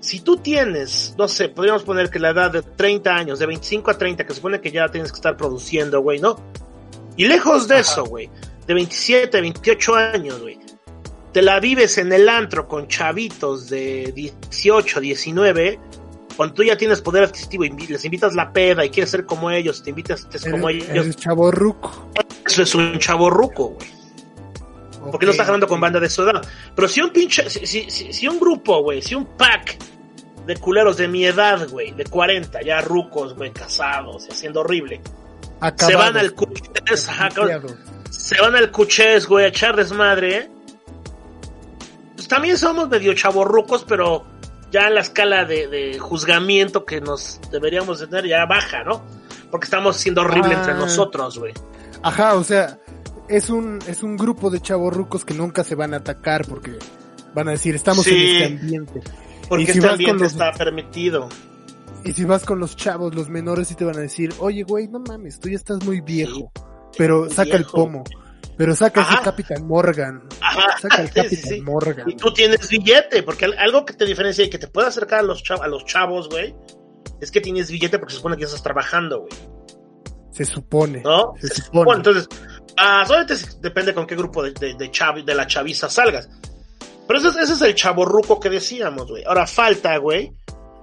Si 0.04 0.20
tú 0.20 0.36
tienes, 0.36 1.14
no 1.16 1.28
sé, 1.28 1.48
podríamos 1.48 1.82
poner 1.82 2.10
que 2.10 2.18
la 2.18 2.28
edad 2.28 2.50
de 2.50 2.60
30 2.60 3.10
años, 3.10 3.38
de 3.38 3.46
25 3.46 3.90
a 3.90 3.96
30, 3.96 4.26
que 4.26 4.34
se 4.34 4.36
supone 4.36 4.60
que 4.60 4.70
ya 4.70 4.86
tienes 4.90 5.10
que 5.10 5.16
estar 5.16 5.34
produciendo, 5.34 6.02
güey, 6.02 6.18
¿no? 6.18 6.36
Y 7.16 7.24
lejos 7.24 7.68
de 7.68 7.76
Ajá. 7.76 7.80
eso, 7.80 8.04
güey, 8.04 8.28
de 8.66 8.74
27, 8.74 9.40
28 9.40 9.94
años, 9.94 10.42
güey, 10.42 10.58
te 11.32 11.40
la 11.40 11.58
vives 11.58 11.96
en 11.96 12.12
el 12.12 12.28
antro 12.28 12.68
con 12.68 12.86
chavitos 12.86 13.70
de 13.70 14.12
18, 14.14 15.00
19, 15.00 15.80
cuando 16.36 16.54
tú 16.54 16.62
ya 16.64 16.76
tienes 16.76 17.00
poder 17.00 17.24
adquisitivo 17.24 17.64
y 17.64 17.70
les 17.70 18.04
invitas 18.04 18.34
la 18.34 18.52
peda 18.52 18.84
y 18.84 18.90
quieres 18.90 19.10
ser 19.10 19.24
como 19.24 19.50
ellos, 19.50 19.82
te 19.82 19.88
invitas 19.88 20.28
es 20.30 20.44
como 20.44 20.68
ellos, 20.68 20.86
eres 20.86 21.16
chaborruco. 21.16 22.10
eso 22.46 22.62
es 22.62 22.74
un 22.74 22.98
chavo 22.98 23.30
ruco, 23.30 23.68
güey. 23.68 23.88
Porque 25.10 25.24
no 25.24 25.32
está 25.32 25.46
jalando 25.46 25.66
con 25.66 25.80
banda 25.80 25.98
de 25.98 26.10
su 26.10 26.22
edad. 26.22 26.46
Pero 26.74 26.88
si 26.88 27.00
un 27.00 27.10
pinche, 27.10 27.48
si, 27.48 27.66
si, 27.66 27.90
si, 27.90 28.12
si 28.12 28.28
un 28.28 28.38
grupo, 28.38 28.82
güey, 28.82 29.00
si 29.00 29.14
un 29.14 29.24
pack 29.24 29.78
de 30.46 30.56
culeros 30.56 30.96
de 30.96 31.08
mi 31.08 31.24
edad, 31.24 31.68
güey, 31.68 31.92
de 31.92 32.04
40, 32.04 32.62
ya 32.62 32.80
rucos, 32.80 33.34
güey, 33.34 33.50
casados 33.52 34.26
haciendo 34.30 34.60
horrible, 34.60 35.00
se 35.76 35.94
van 35.96 36.16
al 36.16 36.32
cuchés, 36.34 37.08
se 38.10 38.40
van 38.40 38.54
al 38.56 38.70
cuchés, 38.70 39.26
güey, 39.26 39.44
a 39.46 39.48
echar 39.48 39.74
desmadre, 39.76 40.36
¿eh? 40.38 40.50
Pues 42.14 42.28
también 42.28 42.56
somos 42.58 42.88
medio 42.88 43.12
chavorrucos, 43.14 43.84
pero 43.84 44.24
ya 44.70 44.88
la 44.90 45.00
escala 45.00 45.44
de, 45.44 45.68
de 45.68 45.98
juzgamiento 45.98 46.84
que 46.84 47.00
nos 47.00 47.40
deberíamos 47.50 48.00
de 48.00 48.06
tener 48.06 48.26
ya 48.26 48.46
baja, 48.46 48.84
¿no? 48.84 49.02
Porque 49.50 49.64
estamos 49.66 49.96
siendo 49.96 50.22
horrible 50.22 50.54
Ah. 50.54 50.58
entre 50.58 50.74
nosotros, 50.74 51.38
güey. 51.38 51.52
Ajá, 52.02 52.34
o 52.34 52.44
sea, 52.44 52.78
es 53.28 53.50
un, 53.50 53.78
es 53.86 54.02
un 54.02 54.16
grupo 54.16 54.50
de 54.50 54.60
chavorrucos 54.60 55.24
que 55.24 55.34
nunca 55.34 55.64
se 55.64 55.74
van 55.74 55.94
a 55.94 55.98
atacar 55.98 56.44
porque 56.46 56.78
van 57.34 57.48
a 57.48 57.52
decir, 57.52 57.74
estamos 57.74 58.04
Sí. 58.04 58.10
en 58.14 58.42
este 58.42 58.44
ambiente. 58.60 59.00
Porque 59.48 59.66
si 59.66 59.78
este 59.78 59.88
ambiente 59.88 60.24
los- 60.24 60.32
está 60.32 60.52
permitido. 60.52 61.28
Y 62.04 62.12
si 62.12 62.24
vas 62.24 62.44
con 62.44 62.58
los 62.60 62.76
chavos, 62.76 63.14
los 63.14 63.28
menores, 63.30 63.68
sí 63.68 63.74
te 63.74 63.84
van 63.84 63.96
a 63.96 64.00
decir, 64.00 64.32
oye, 64.38 64.62
güey, 64.62 64.88
no 64.88 65.00
mames, 65.00 65.40
tú 65.40 65.48
ya 65.48 65.56
estás 65.56 65.82
muy 65.84 66.00
viejo. 66.00 66.50
pero 66.96 67.20
muy 67.22 67.30
saca 67.30 67.56
el 67.56 67.64
pomo. 67.64 68.04
Pero 68.56 68.76
saca 68.76 69.00
Ajá. 69.00 69.14
ese 69.14 69.24
Capitán 69.24 69.66
Morgan. 69.66 70.22
Ajá, 70.40 70.78
Saca 70.80 71.02
el 71.02 71.08
sí, 71.08 71.14
Capitán 71.14 71.50
sí. 71.54 71.60
Morgan. 71.62 72.08
Y 72.08 72.14
tú 72.16 72.32
tienes 72.32 72.68
billete, 72.68 73.24
porque 73.24 73.46
al- 73.46 73.58
algo 73.58 73.84
que 73.84 73.94
te 73.94 74.04
diferencia 74.04 74.44
y 74.44 74.48
que 74.50 74.58
te 74.58 74.68
puede 74.68 74.86
acercar 74.86 75.18
a 75.20 75.22
los, 75.24 75.42
chav- 75.42 75.60
a 75.62 75.66
los 75.66 75.84
chavos, 75.86 76.28
güey, 76.28 76.54
es 77.20 77.32
que 77.32 77.40
tienes 77.40 77.68
billete 77.70 77.98
porque 77.98 78.12
se 78.12 78.18
supone 78.18 78.36
que 78.36 78.42
ya 78.42 78.46
estás 78.46 78.62
trabajando, 78.62 79.22
güey. 79.22 79.32
Se 80.30 80.44
supone. 80.44 81.02
¿No? 81.02 81.32
Se 81.40 81.48
Se 81.48 81.62
supone. 81.62 81.84
Bueno, 81.84 81.98
entonces, 81.98 82.28
ah, 82.76 83.02
solamente 83.06 83.34
depende 83.60 83.92
con 83.92 84.06
qué 84.06 84.14
grupo 84.14 84.42
de, 84.44 84.52
de, 84.52 84.74
de, 84.74 85.22
de 85.24 85.34
la 85.34 85.46
chaviza 85.48 85.88
salgas. 85.90 86.28
Pero 87.06 87.18
ese, 87.18 87.28
es- 87.28 87.36
ese 87.36 87.52
es 87.54 87.62
el 87.62 87.74
chaborruco 87.74 88.40
que 88.40 88.50
decíamos, 88.50 89.08
güey. 89.08 89.24
Ahora 89.24 89.46
falta, 89.46 89.96
güey, 89.98 90.32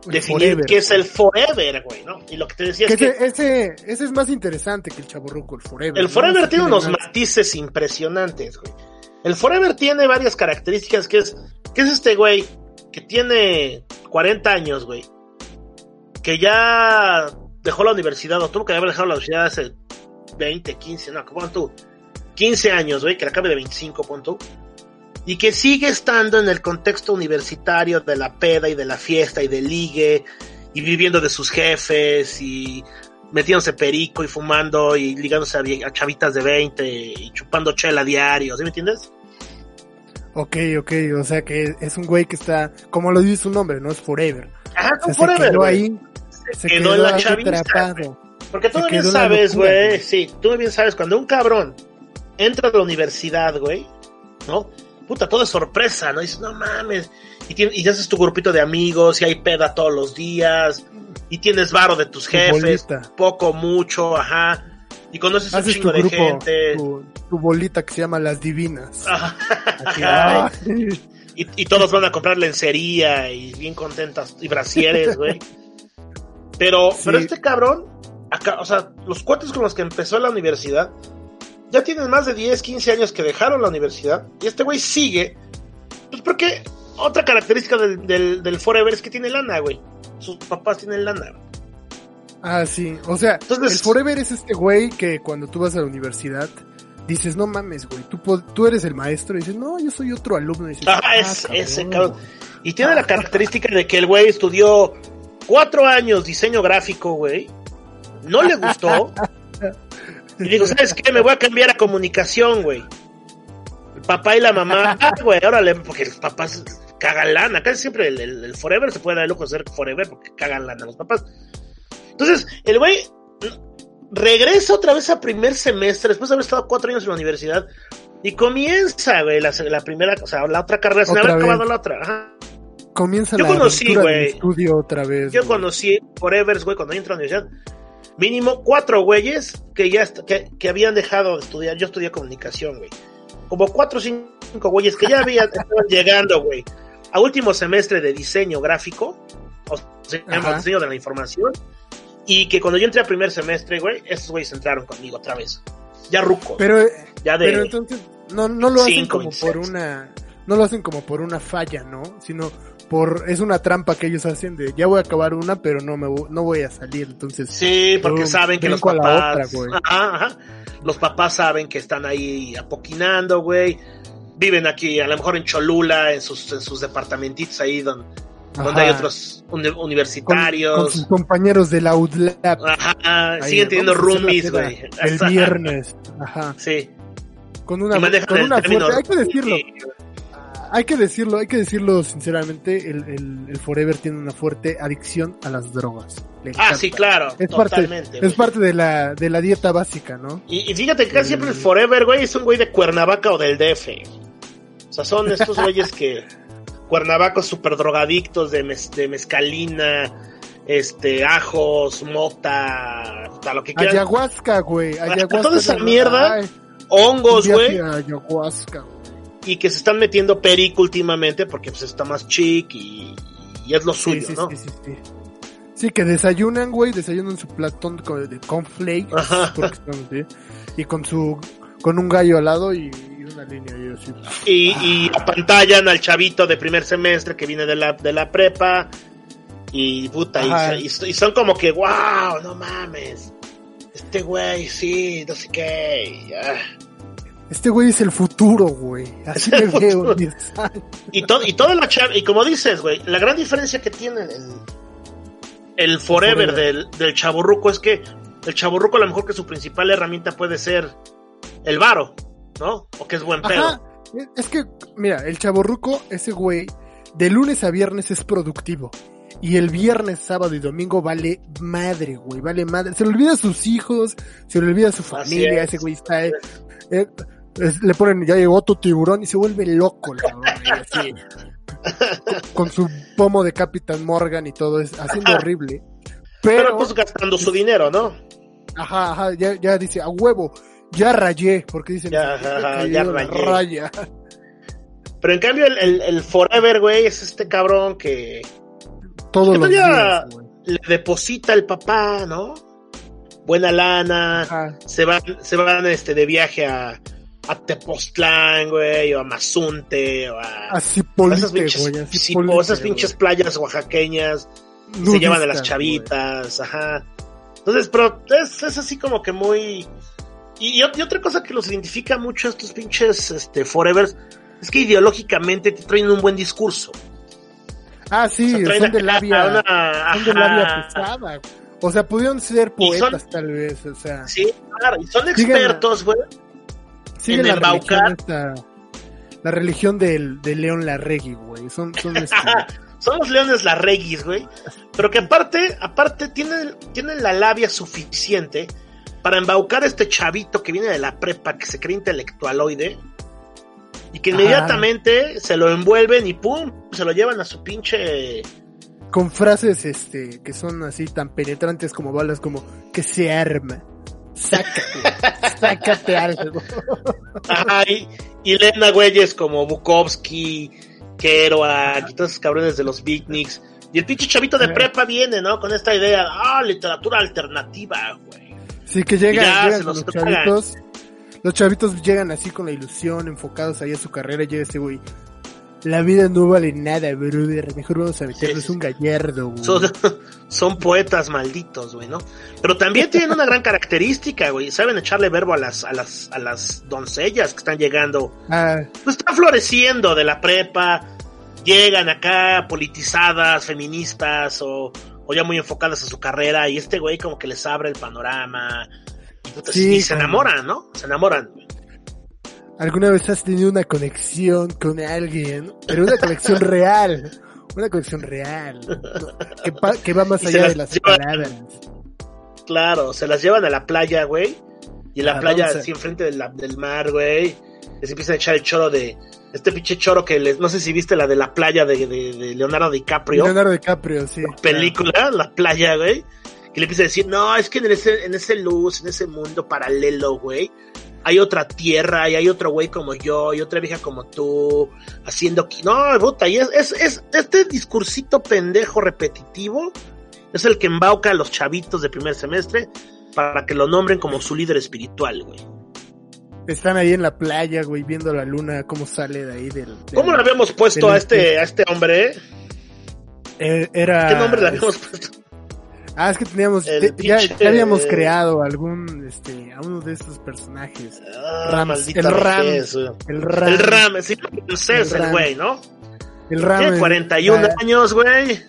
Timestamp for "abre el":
407.66-407.96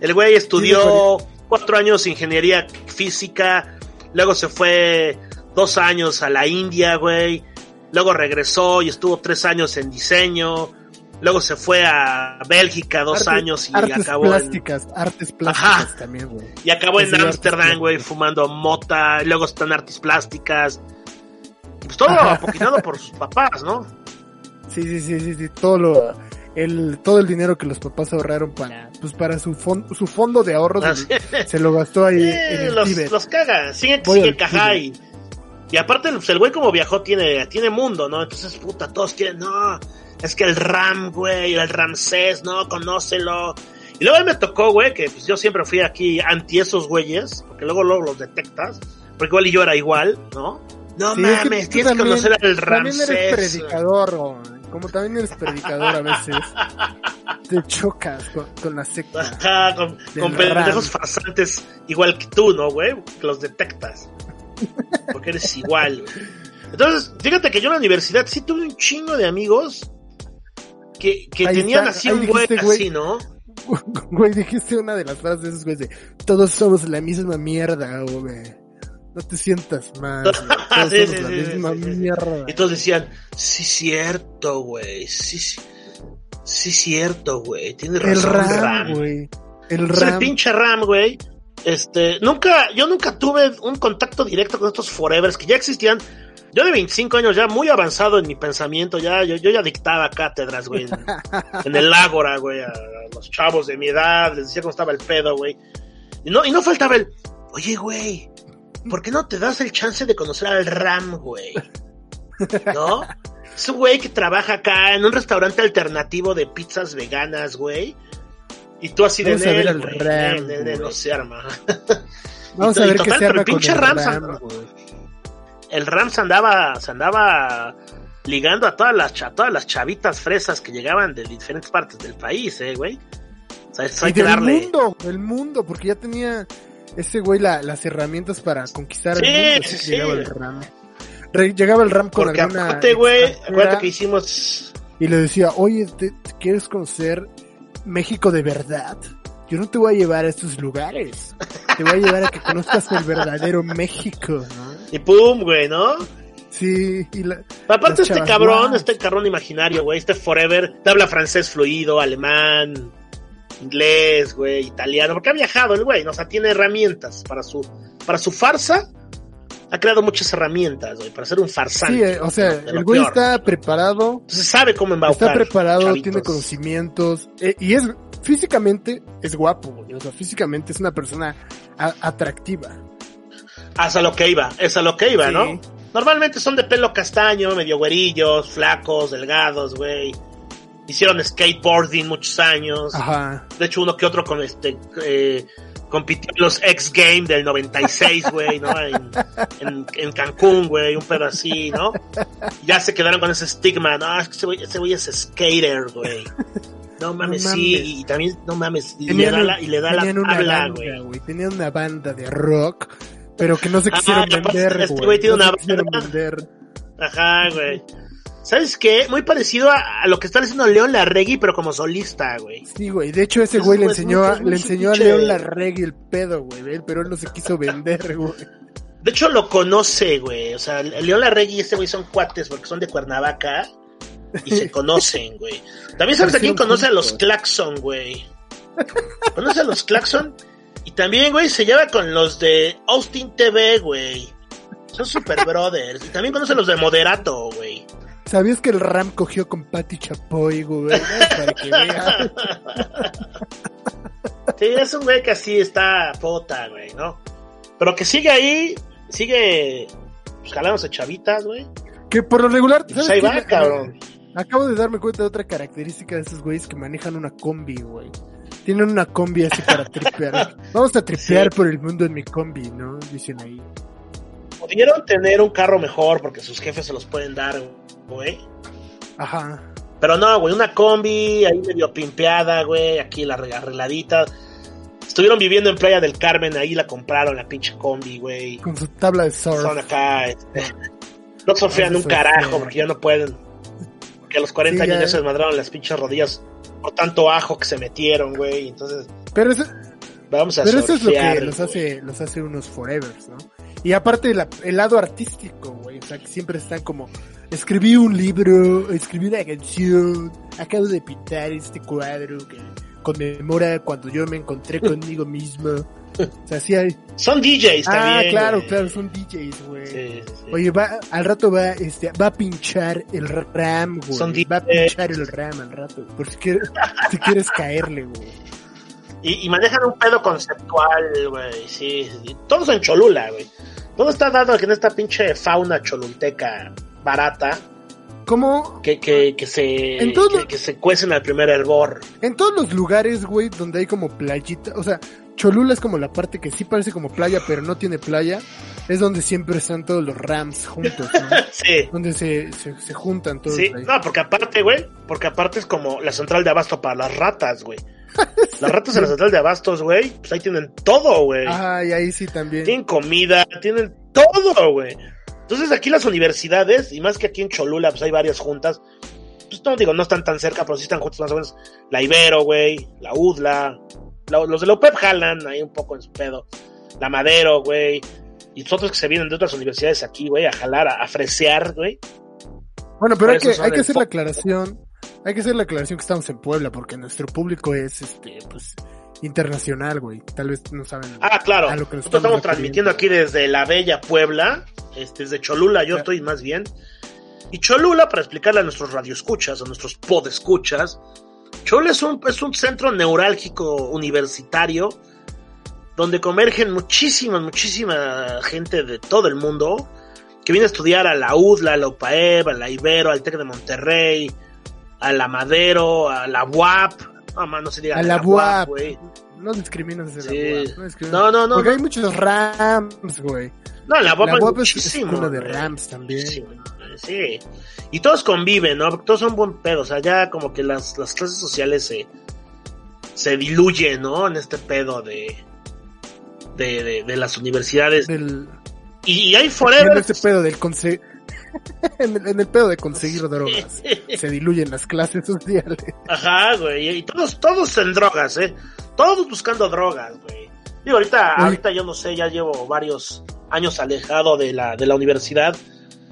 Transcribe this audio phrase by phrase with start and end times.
[0.00, 1.18] El güey estudió
[1.50, 3.76] cuatro años ingeniería física,
[4.14, 5.18] luego se fue
[5.54, 7.44] dos años a la India, güey.
[7.92, 10.70] Luego regresó y estuvo tres años en diseño.
[11.22, 15.96] Luego se fue a Bélgica dos años y artes acabó en, plásticas, artes plásticas Ajá.
[15.96, 16.46] también, güey.
[16.64, 19.22] y acabó en Ámsterdam, güey, fumando mota.
[19.22, 20.80] Luego está en artes plásticas.
[21.80, 23.86] Pues todo apoquinado por sus papás, ¿no?
[24.68, 26.14] Sí, sí, sí, sí, sí, todo lo,
[26.56, 30.42] el, todo el dinero que los papás ahorraron para, pues para su fondo, su fondo
[30.42, 31.06] de ahorros, Así.
[31.46, 33.10] se lo gastó ahí Eh, en el los, Tíbet.
[33.10, 34.96] los caga, sigue, Voy sigue al caja Tíbet.
[35.70, 38.22] y, y aparte pues, el güey como viajó tiene, tiene mundo, ¿no?
[38.22, 39.78] Entonces, puta, todos quieren, no,
[40.22, 43.54] es que el Ram, güey, el Ramsés, no, conócelo.
[43.98, 46.88] Y luego a mí me tocó, güey, que pues yo siempre fui aquí anti esos
[46.88, 48.80] güeyes, porque luego luego los detectas,
[49.18, 50.60] porque igual y yo era igual, ¿no?
[50.98, 53.34] No Sí, es que mames, tienes que conocer al También eres Ramsés.
[53.34, 54.60] predicador, güey.
[54.70, 56.36] como también eres predicador a veces,
[57.48, 59.20] te chocas con, con la secta.
[59.20, 62.94] Ajá, con, con pendejos farsantes igual que tú, ¿no, güey?
[63.20, 64.08] Que los detectas.
[65.12, 66.26] Porque eres igual, güey.
[66.72, 69.90] Entonces, fíjate que yo en la universidad sí tuve un chingo de amigos
[71.02, 72.46] que, tenían está, así un güey.
[72.58, 73.18] así, ¿no?
[74.10, 75.90] Güey, dijiste una de las frases de esos güeyes de
[76.24, 78.42] todos somos la misma mierda, güey.
[79.14, 80.22] No te sientas güey.
[80.74, 82.44] Todos Sí, somos sí, la sí, misma mierda.
[82.46, 85.06] Y todos decían, sí, cierto, güey.
[85.06, 85.60] Sí, sí,
[86.44, 87.74] sí, cierto, güey.
[87.74, 89.28] Tienes El razón, RAM, güey.
[89.68, 90.18] El Entonces, el RAM.
[90.18, 91.18] pinche Ram, güey.
[91.64, 95.98] Este, nunca, yo nunca tuve un contacto directo con estos forevers que ya existían.
[96.54, 100.10] Yo de 25 años ya muy avanzado en mi pensamiento, ya, yo, yo ya dictaba
[100.10, 100.90] cátedras, güey, en,
[101.64, 104.92] en el Ágora, güey, a, a los chavos de mi edad, les decía cómo estaba
[104.92, 105.56] el pedo, güey.
[106.24, 107.08] Y no, y no faltaba el,
[107.52, 108.30] oye, güey,
[108.90, 111.54] ¿por qué no te das el chance de conocer al Ram, güey?
[112.74, 113.02] ¿No?
[113.54, 117.96] Es un güey que trabaja acá en un restaurante alternativo de pizzas veganas, güey.
[118.80, 120.78] Y tú así de Vamos a ver "Nel, al güey, Ram, nel, nel, nel, güey.
[120.78, 121.44] no se arma.
[122.56, 124.81] Vamos Y a ver y qué pero el pinche Ram, RAM, güey.
[125.72, 127.74] El Ram se andaba, se andaba
[128.24, 132.14] ligando a todas las, a todas las chavitas fresas que llegaban de diferentes partes del
[132.14, 132.98] país, eh, güey.
[133.70, 134.52] O sea, eso hay Y que del darle.
[134.60, 136.46] mundo, del mundo, porque ya tenía
[136.96, 139.68] ese güey la- las herramientas para conquistar Sí, el mundo.
[139.68, 139.90] sí, así sí.
[139.92, 140.60] Llegaba el RAM.
[141.32, 144.72] Re- llegaba el RAM con Porque alguna aparte, güey, acuérdate que hicimos.
[145.00, 147.26] y le decía, oye, ¿te, ¿quieres conocer
[147.86, 148.98] México de verdad?
[149.48, 151.34] Yo no te voy a llevar a estos lugares.
[151.76, 154.71] Te voy a llevar a que conozcas el verdadero México, ¿no?
[154.92, 155.94] Y pum, güey, ¿no?
[156.50, 161.48] Sí, y la, Aparte, este cabrón, este cabrón imaginario, güey, este Forever, te habla francés
[161.50, 162.92] fluido, alemán,
[163.62, 166.10] inglés, güey, italiano, porque ha viajado el güey, ¿no?
[166.10, 167.66] o sea, tiene herramientas para su,
[168.06, 168.90] para su farsa.
[169.70, 171.94] Ha creado muchas herramientas, güey, para ser un farsante.
[171.94, 173.08] sí, eh, o sea, el güey peor.
[173.16, 175.28] está preparado, Entonces sabe cómo embaucar.
[175.28, 176.02] está preparado, chavitos.
[176.02, 177.84] tiene conocimientos, eh, y es,
[178.22, 179.94] físicamente, es guapo, güey.
[179.94, 181.34] O sea, físicamente es una persona
[181.78, 182.68] a- atractiva.
[183.76, 185.32] Hasta lo que iba, es a lo que iba, Sí.
[185.32, 185.60] ¿no?
[185.94, 190.12] Normalmente son de pelo castaño, medio güerillos, flacos, delgados, güey.
[190.86, 192.94] Hicieron skateboarding muchos años.
[192.94, 193.44] Ajá.
[193.58, 195.46] De hecho, uno que otro con este eh,
[195.90, 198.70] compitió en los X Games del 96, güey, ¿no?
[198.80, 199.10] En,
[199.60, 201.92] en, en Cancún, güey, un pedo así, ¿no?
[202.64, 205.90] Ya se quedaron con ese estigma, no, es que ese güey, ese güey es skater,
[205.94, 206.24] güey.
[207.00, 207.58] No mames, mames.
[207.58, 211.20] sí, y también, no mames, y le da la, y le da la habla, güey.
[211.26, 212.88] Tenían una banda de rock,
[213.42, 215.04] pero que no se Ah, quisieron aparte vender, este güey.
[215.06, 216.48] güey tiene No una quisieron vender.
[217.00, 217.82] Ajá, güey.
[218.44, 219.06] ¿Sabes qué?
[219.10, 222.64] Muy parecido a, a lo que está haciendo León Larregui, pero como solista, güey.
[222.66, 223.10] Sí, güey.
[223.10, 225.94] De hecho, ese güey le güey es enseñó, a, le enseñó a León Larregui el
[225.94, 226.80] pedo, güey.
[226.86, 228.32] Pero él no se quiso vender, güey.
[229.02, 230.54] De hecho, lo conoce, güey.
[230.54, 233.68] O sea, León Larregui y este güey son cuates porque son de Cuernavaca
[234.44, 235.60] y se conocen, güey.
[235.98, 237.12] También sabes a quién conoce a los.
[237.14, 238.24] Claxon, güey.
[239.34, 240.34] Conoce a los Claxon
[240.84, 244.28] y también, güey, se lleva con los de Austin TV, güey.
[244.86, 246.04] Son super brothers.
[246.04, 247.86] Y también conoce a los de Moderato, güey.
[248.26, 251.00] ¿Sabías que el Ram cogió con Patty Chapoy, güey?
[251.36, 252.30] Para que veas.
[254.58, 257.18] Sí, es un güey que así está pota, güey, ¿no?
[257.78, 258.74] Pero que sigue ahí,
[259.08, 259.86] sigue
[260.40, 261.66] pues, jalándose chavitas, güey.
[262.08, 263.98] Que por lo regular, Pues ¿sabes ahí va, cabrón.
[264.34, 268.10] Acabo de darme cuenta de otra característica de esos güeyes que manejan una combi, güey.
[268.64, 270.56] Tienen una combi así para tripear.
[270.72, 271.56] Vamos a tripear Sí.
[271.56, 272.98] por el mundo en mi combi, ¿no?
[273.12, 273.60] Dicen ahí.
[274.60, 277.60] Pudieron tener un carro mejor porque sus jefes se los pueden dar,
[278.08, 278.38] güey.
[279.18, 279.60] Ajá.
[280.00, 284.24] Pero no, güey, una combi ahí medio pimpeada, güey, aquí la reg- arregladita.
[285.06, 288.58] Estuvieron viviendo en Playa del Carmen, ahí la compraron, la pinche combi, güey.
[288.58, 289.60] Con su tabla de surf.
[289.62, 290.62] Son acá, este,
[291.46, 293.36] no surfean un carajo porque ya no pueden.
[294.32, 295.04] Porque a los 40 Sí, años ya.
[295.04, 296.40] ya se desmadraron las pinches rodillas
[296.80, 298.68] por tanto ajo que se metieron, güey.
[298.68, 299.64] Entonces, Pero eso,
[300.30, 303.36] vamos a pero eso es lo que los hace, los hace unos forevers, ¿no?
[303.84, 305.98] Y aparte la- el lado artístico, güey.
[305.98, 307.10] O sea, que siempre están como,
[307.50, 312.56] escribí un libro, escribí una canción, acabo de pintar este cuadro que
[313.02, 315.84] conmemora cuando yo me encontré conmigo mismo.
[316.44, 316.96] O sea, sí hay...
[317.16, 318.30] Son DJs Ah, también.
[318.30, 318.68] claro, güey.
[318.68, 319.86] claro, son DJs, güey.
[319.86, 320.50] Sí, sí.
[320.52, 324.12] Oye, va, al rato va, este, va a pinchar el RAM, güey.
[324.18, 326.70] Son va a pinchar el RAM al rato, por si quieres,
[327.10, 328.28] si quieres caerle, güey.
[329.22, 331.68] Y, y manejan un pedo conceptual, güey.
[331.68, 332.10] Sí.
[332.48, 333.46] Todos en Cholula, güey.
[333.96, 336.72] Todo está dado en esta pinche fauna cholulteca
[337.04, 337.58] barata
[338.26, 342.00] Como que, que, que se En que, que se cuecen al primer hervor.
[342.22, 344.98] en todos los lugares, güey, donde hay como playita, o sea,
[345.36, 348.40] Cholula es como la parte que sí parece como playa, pero no tiene playa,
[348.88, 351.36] es donde siempre están todos los Rams juntos, ¿no?
[351.52, 351.88] Sí.
[351.92, 353.84] donde se, se, se juntan todos Sí, ahí.
[353.84, 357.62] no, porque aparte, güey, porque aparte es como la central de abasto para las ratas,
[357.64, 357.78] güey.
[358.60, 361.46] Las ratas en la central de abastos, güey, pues ahí tienen todo, güey.
[361.48, 362.62] Ah, y ahí sí también.
[362.64, 364.96] Tienen comida, tienen todo, güey.
[365.40, 368.80] Entonces aquí las universidades, y más que aquí en Cholula, pues hay varias juntas.
[369.48, 371.54] Pues no digo, no están tan cerca, pero sí están juntas más o menos.
[371.90, 373.78] La Ibero, güey, la UDLA, la-
[374.46, 376.46] los de la UPEP jalan ahí un poco en su pedo.
[377.00, 378.00] La Madero, güey.
[378.54, 381.74] Y otros que se vienen de otras universidades aquí, güey, a jalar, a, a fresear,
[381.74, 381.98] güey.
[383.00, 384.78] Bueno, pero hay que, hay que hacer la aclaración,
[385.24, 388.76] hay que hacer la aclaración que estamos en Puebla, porque nuestro público es, este, pues,
[389.22, 390.20] internacional, güey.
[390.36, 391.10] Tal vez no saben.
[391.20, 391.74] Ah, claro.
[391.74, 394.64] Lo que Nosotros estamos transmitiendo aquí desde la bella Puebla,
[394.96, 396.64] este, desde Cholula, yo estoy más bien.
[397.50, 400.98] Y Cholula, para explicarle a nuestros radioescuchas, a nuestros podescuchas,
[401.64, 404.88] Cholula es un, es un centro neurálgico universitario
[405.96, 409.88] donde convergen muchísima, muchísima gente de todo el mundo
[410.44, 413.36] que viene a estudiar a la UDLA, a la UPAEB, a la Ibero, al TEC
[413.38, 414.30] de Monterrey,
[415.00, 416.92] a la Madero, a la UAP,
[417.36, 418.98] No, se diga A de la UAP, güey.
[419.38, 420.20] No discriminas Sí.
[420.20, 420.76] la UAP.
[420.78, 421.12] No, discriminas.
[421.20, 421.54] No, no, no.
[421.56, 421.76] Porque no.
[421.76, 423.52] hay muchos Rams, güey.
[423.86, 425.40] No, la UAP La es muchísimo, escuela de.
[425.40, 426.20] Rams también.
[426.20, 426.48] Muchísimo,
[426.98, 427.38] Sí.
[427.90, 428.98] Y todos conviven, ¿no?
[429.00, 429.82] Todos son buen pedo.
[429.82, 432.06] O sea, ya como que las, las clases sociales se,
[433.14, 434.26] se diluyen, ¿no?
[434.26, 435.36] En este pedo de,
[436.56, 438.06] de, de, de las universidades.
[438.06, 438.48] Del,
[439.04, 439.96] Y, hay en forever.
[439.98, 441.00] este pedo del conse
[441.98, 443.82] en, el, en el pedo de conseguir drogas.
[444.16, 445.78] Se diluyen las clases sociales.
[446.08, 446.88] Ajá, güey.
[446.98, 448.54] Y todos, todos en drogas, ¿eh?
[448.96, 450.50] Todos buscando drogas, güey.
[450.84, 454.96] Digo, ahorita, ahorita yo no sé, ya llevo varios años alejado de la, de la
[454.96, 455.54] universidad.